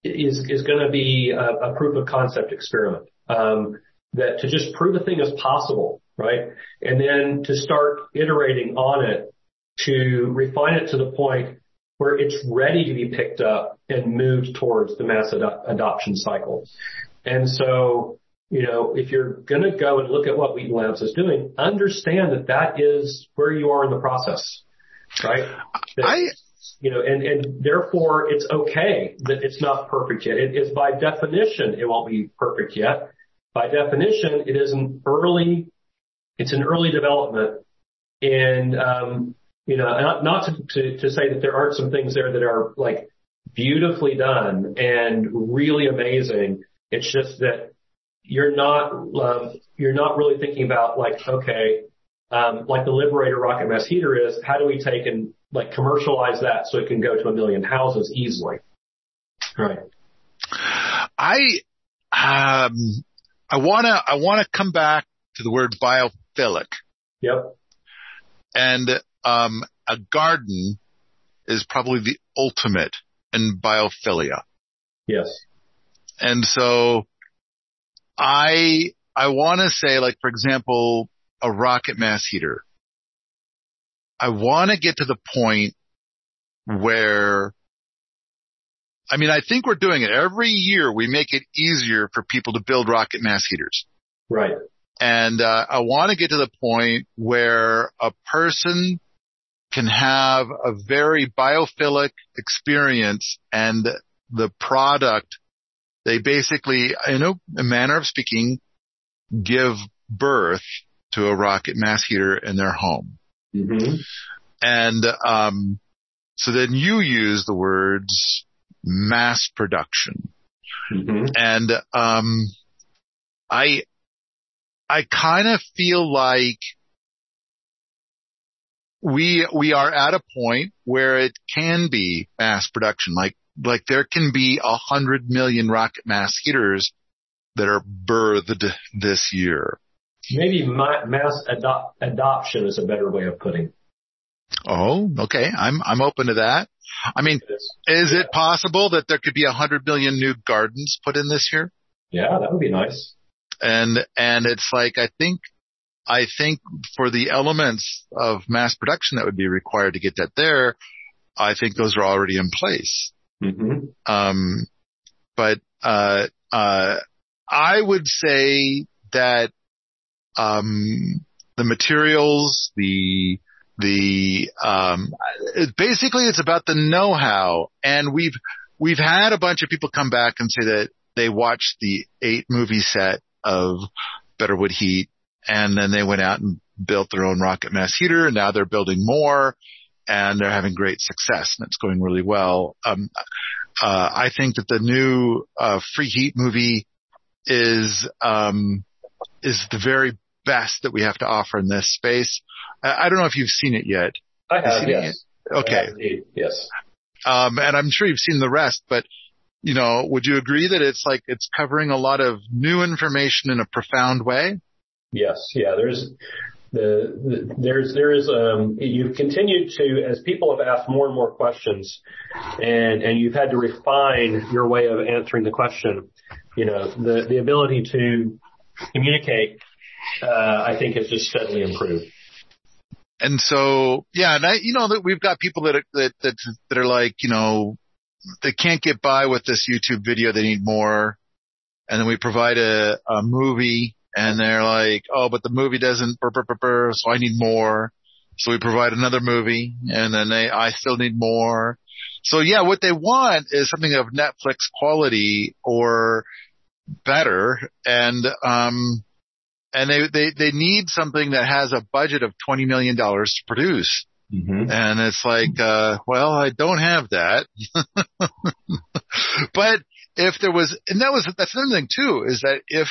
[0.04, 3.08] is is going to be a, a, proof of concept experiment.
[3.28, 3.80] Um,
[4.14, 6.52] that to just prove a thing is possible, right?
[6.80, 9.34] And then to start iterating on it
[9.80, 11.58] to refine it to the point
[11.98, 16.68] where it's ready to be picked up and moved towards the mass ad- adoption cycle.
[17.24, 18.18] And so,
[18.50, 21.52] you know, if you're going to go and look at what Wheaton Labs is doing,
[21.58, 24.62] understand that that is where you are in the process,
[25.22, 25.48] right?
[25.96, 26.16] That, I,
[26.80, 30.36] you know, and, and therefore it's okay that it's not perfect yet.
[30.36, 33.10] It is by definition, it won't be perfect yet.
[33.54, 35.66] By definition, it is an early,
[36.38, 37.64] it's an early development.
[38.20, 39.34] And, um,
[39.66, 42.42] you know, not, not to, to, to say that there aren't some things there that
[42.42, 43.10] are like
[43.54, 46.62] beautifully done and really amazing.
[46.90, 47.72] It's just that
[48.22, 51.82] you're not, um, you're not really thinking about like, okay,
[52.30, 56.40] um, like the Liberator rocket mass heater is, how do we take and like commercialize
[56.42, 58.58] that so it can go to a million houses easily?
[59.56, 59.78] Right.
[61.18, 61.60] I,
[62.12, 63.04] um,
[63.50, 66.66] I wanna, I wanna come back to the word biophilic.
[67.22, 67.56] Yep.
[68.54, 68.88] And
[69.24, 70.78] um, a garden
[71.46, 72.94] is probably the ultimate
[73.38, 74.42] in biophilia.
[75.06, 75.28] Yes.
[76.20, 77.06] And so
[78.18, 81.08] I, I want to say like, for example,
[81.40, 82.64] a rocket mass heater.
[84.20, 85.74] I want to get to the point
[86.66, 87.54] where,
[89.10, 90.92] I mean, I think we're doing it every year.
[90.92, 93.86] We make it easier for people to build rocket mass heaters.
[94.28, 94.52] Right.
[95.00, 98.98] And uh, I want to get to the point where a person
[99.78, 103.86] can have a very biophilic experience and
[104.28, 105.38] the product
[106.04, 108.58] they basically, in a, a manner of speaking,
[109.30, 109.76] give
[110.10, 110.64] birth
[111.12, 113.18] to a rocket mass heater in their home.
[113.54, 113.96] Mm-hmm.
[114.62, 115.78] And, um,
[116.34, 118.44] so then you use the words
[118.82, 120.32] mass production.
[120.92, 121.26] Mm-hmm.
[121.36, 122.48] And, um,
[123.48, 123.84] I,
[124.90, 126.58] I kind of feel like
[129.00, 133.14] we, we are at a point where it can be mass production.
[133.14, 136.92] Like, like there can be a hundred million rocket mass heaters
[137.56, 138.64] that are birthed
[138.98, 139.78] this year.
[140.30, 143.72] Maybe mass adop- adoption is a better way of putting.
[144.66, 145.46] Oh, okay.
[145.56, 146.68] I'm, I'm open to that.
[147.14, 147.76] I mean, this.
[147.86, 148.20] is Yeah.
[148.20, 151.72] it possible that there could be a hundred million new gardens put in this year?
[152.10, 153.14] Yeah, that would be nice.
[153.60, 155.40] And, and it's like, I think,
[156.08, 156.60] I think
[156.96, 160.74] for the elements of mass production that would be required to get that there,
[161.36, 163.12] I think those are already in place.
[163.44, 163.86] Mm-hmm.
[164.06, 164.66] Um,
[165.36, 166.96] but, uh, uh,
[167.48, 169.52] I would say that,
[170.36, 171.24] um,
[171.56, 173.38] the materials, the,
[173.78, 175.12] the, um,
[175.76, 178.34] basically it's about the know-how and we've,
[178.78, 182.46] we've had a bunch of people come back and say that they watched the eight
[182.48, 183.78] movie set of
[184.38, 185.10] Better Wood Heat
[185.46, 188.64] and then they went out and built their own rocket mass heater and now they're
[188.64, 189.56] building more
[190.06, 192.76] and they're having great success and it's going really well.
[192.84, 193.10] Um,
[193.82, 196.86] uh, I think that the new, uh, free heat movie
[197.46, 198.84] is, um,
[199.42, 202.40] is the very best that we have to offer in this space.
[202.82, 204.12] I, I don't know if you've seen it yet.
[204.50, 205.24] I have, seen it yes.
[205.52, 205.86] Okay.
[205.86, 206.68] Have yes.
[207.26, 209.04] Um, and I'm sure you've seen the rest, but
[209.62, 213.50] you know, would you agree that it's like it's covering a lot of new information
[213.50, 214.60] in a profound way?
[215.12, 215.74] Yes, yeah.
[215.76, 216.10] There's
[216.72, 221.14] the, the there's there is um you've continued to as people have asked more and
[221.14, 222.00] more questions,
[222.34, 226.10] and and you've had to refine your way of answering the question.
[226.56, 228.38] You know, the the ability to
[228.92, 229.60] communicate,
[230.22, 230.26] uh,
[230.66, 232.04] I think, has just steadily improved.
[233.20, 236.36] And so, yeah, and I, you know, that we've got people that are, that, that,
[236.68, 237.76] that are like, you know,
[238.42, 240.32] they can't get by with this YouTube video.
[240.32, 241.18] They need more.
[241.88, 246.18] And then we provide a, a movie and they're like, oh, but the movie doesn't,
[246.18, 247.92] burr, burr, burr, burr, so I need more.
[248.36, 251.78] So we provide another movie and then they, I still need more.
[252.24, 256.24] So yeah, what they want is something of Netflix quality or
[257.04, 257.60] better.
[257.86, 259.04] And, um,
[259.72, 264.04] and they, they, they need something that has a budget of $20 million to produce.
[264.34, 264.68] Mm-hmm.
[264.68, 267.46] And it's like, uh, well, I don't have that.
[269.54, 269.80] but
[270.16, 272.88] if there was, and that was, that's another thing too, is that if,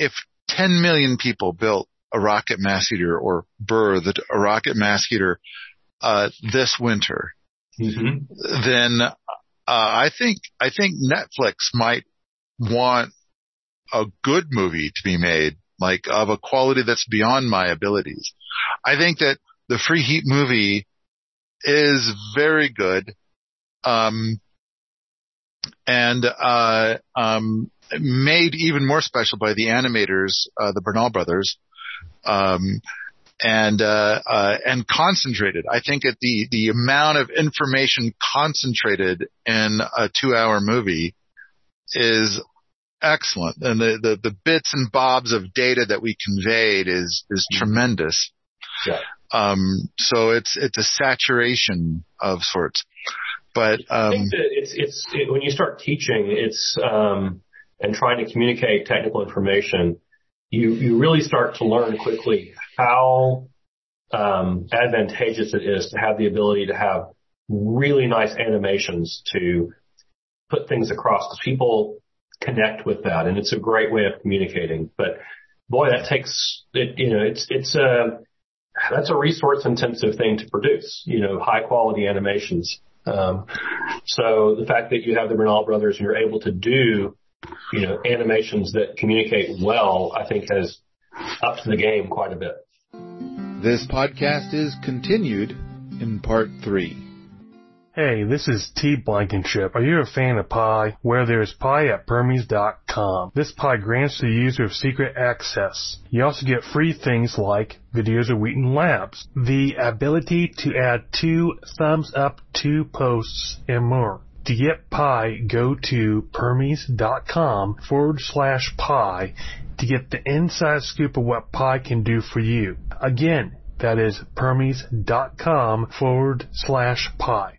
[0.00, 0.12] if
[0.48, 5.38] 10 million people built a rocket mass heater or birthed a rocket mass heater,
[6.00, 7.32] uh, this winter,
[7.80, 8.70] Mm-hmm.
[8.70, 9.12] then, uh,
[9.66, 12.04] I think, I think Netflix might
[12.58, 13.12] want
[13.92, 18.34] a good movie to be made, like of a quality that's beyond my abilities.
[18.84, 19.38] I think that
[19.68, 20.86] the free heat movie
[21.62, 23.14] is very good.
[23.82, 24.40] Um,
[25.86, 31.56] and, uh, um, made even more special by the animators, uh, the Bernal brothers.
[32.24, 32.80] Um,
[33.42, 35.64] and, uh, uh, and concentrated.
[35.70, 41.14] I think that the, the amount of information concentrated in a two hour movie
[41.92, 42.42] is
[43.02, 43.56] excellent.
[43.62, 48.30] And the, the, the bits and bobs of data that we conveyed is, is tremendous.
[48.86, 49.00] Yeah.
[49.32, 52.84] Um, so it's, it's a saturation of sorts.
[53.54, 57.42] But, I um, think that it's it's it, when you start teaching, it's um,
[57.80, 59.98] and trying to communicate technical information,
[60.50, 63.48] you you really start to learn quickly how
[64.12, 67.06] um, advantageous it is to have the ability to have
[67.48, 69.72] really nice animations to
[70.50, 71.98] put things across because people
[72.40, 74.90] connect with that, and it's a great way of communicating.
[74.96, 75.18] But
[75.68, 76.98] boy, that takes it.
[76.98, 78.20] You know, it's it's a
[78.90, 81.02] that's a resource intensive thing to produce.
[81.06, 82.80] You know, high quality animations.
[83.06, 83.46] Um,
[84.04, 87.16] so the fact that you have the Bernal brothers and you're able to do,
[87.72, 90.78] you know, animations that communicate well, I think has
[91.42, 92.56] upped the game quite a bit.
[93.62, 95.50] This podcast is continued
[96.00, 96.96] in part three.
[97.92, 99.74] Hey, this is T Blankenship.
[99.74, 100.96] Are you a fan of Pi?
[101.02, 103.32] Where there's Pi at Permies.com.
[103.34, 105.98] This Pi grants the user of secret access.
[106.08, 111.58] You also get free things like videos of Wheaton Labs, the ability to add two
[111.76, 114.20] thumbs up to posts, and more.
[114.50, 119.32] To get Pi, go to Permies.com forward slash Pi
[119.78, 122.76] to get the inside scoop of what Pi can do for you.
[123.00, 127.58] Again, that is Permies.com forward slash Pi.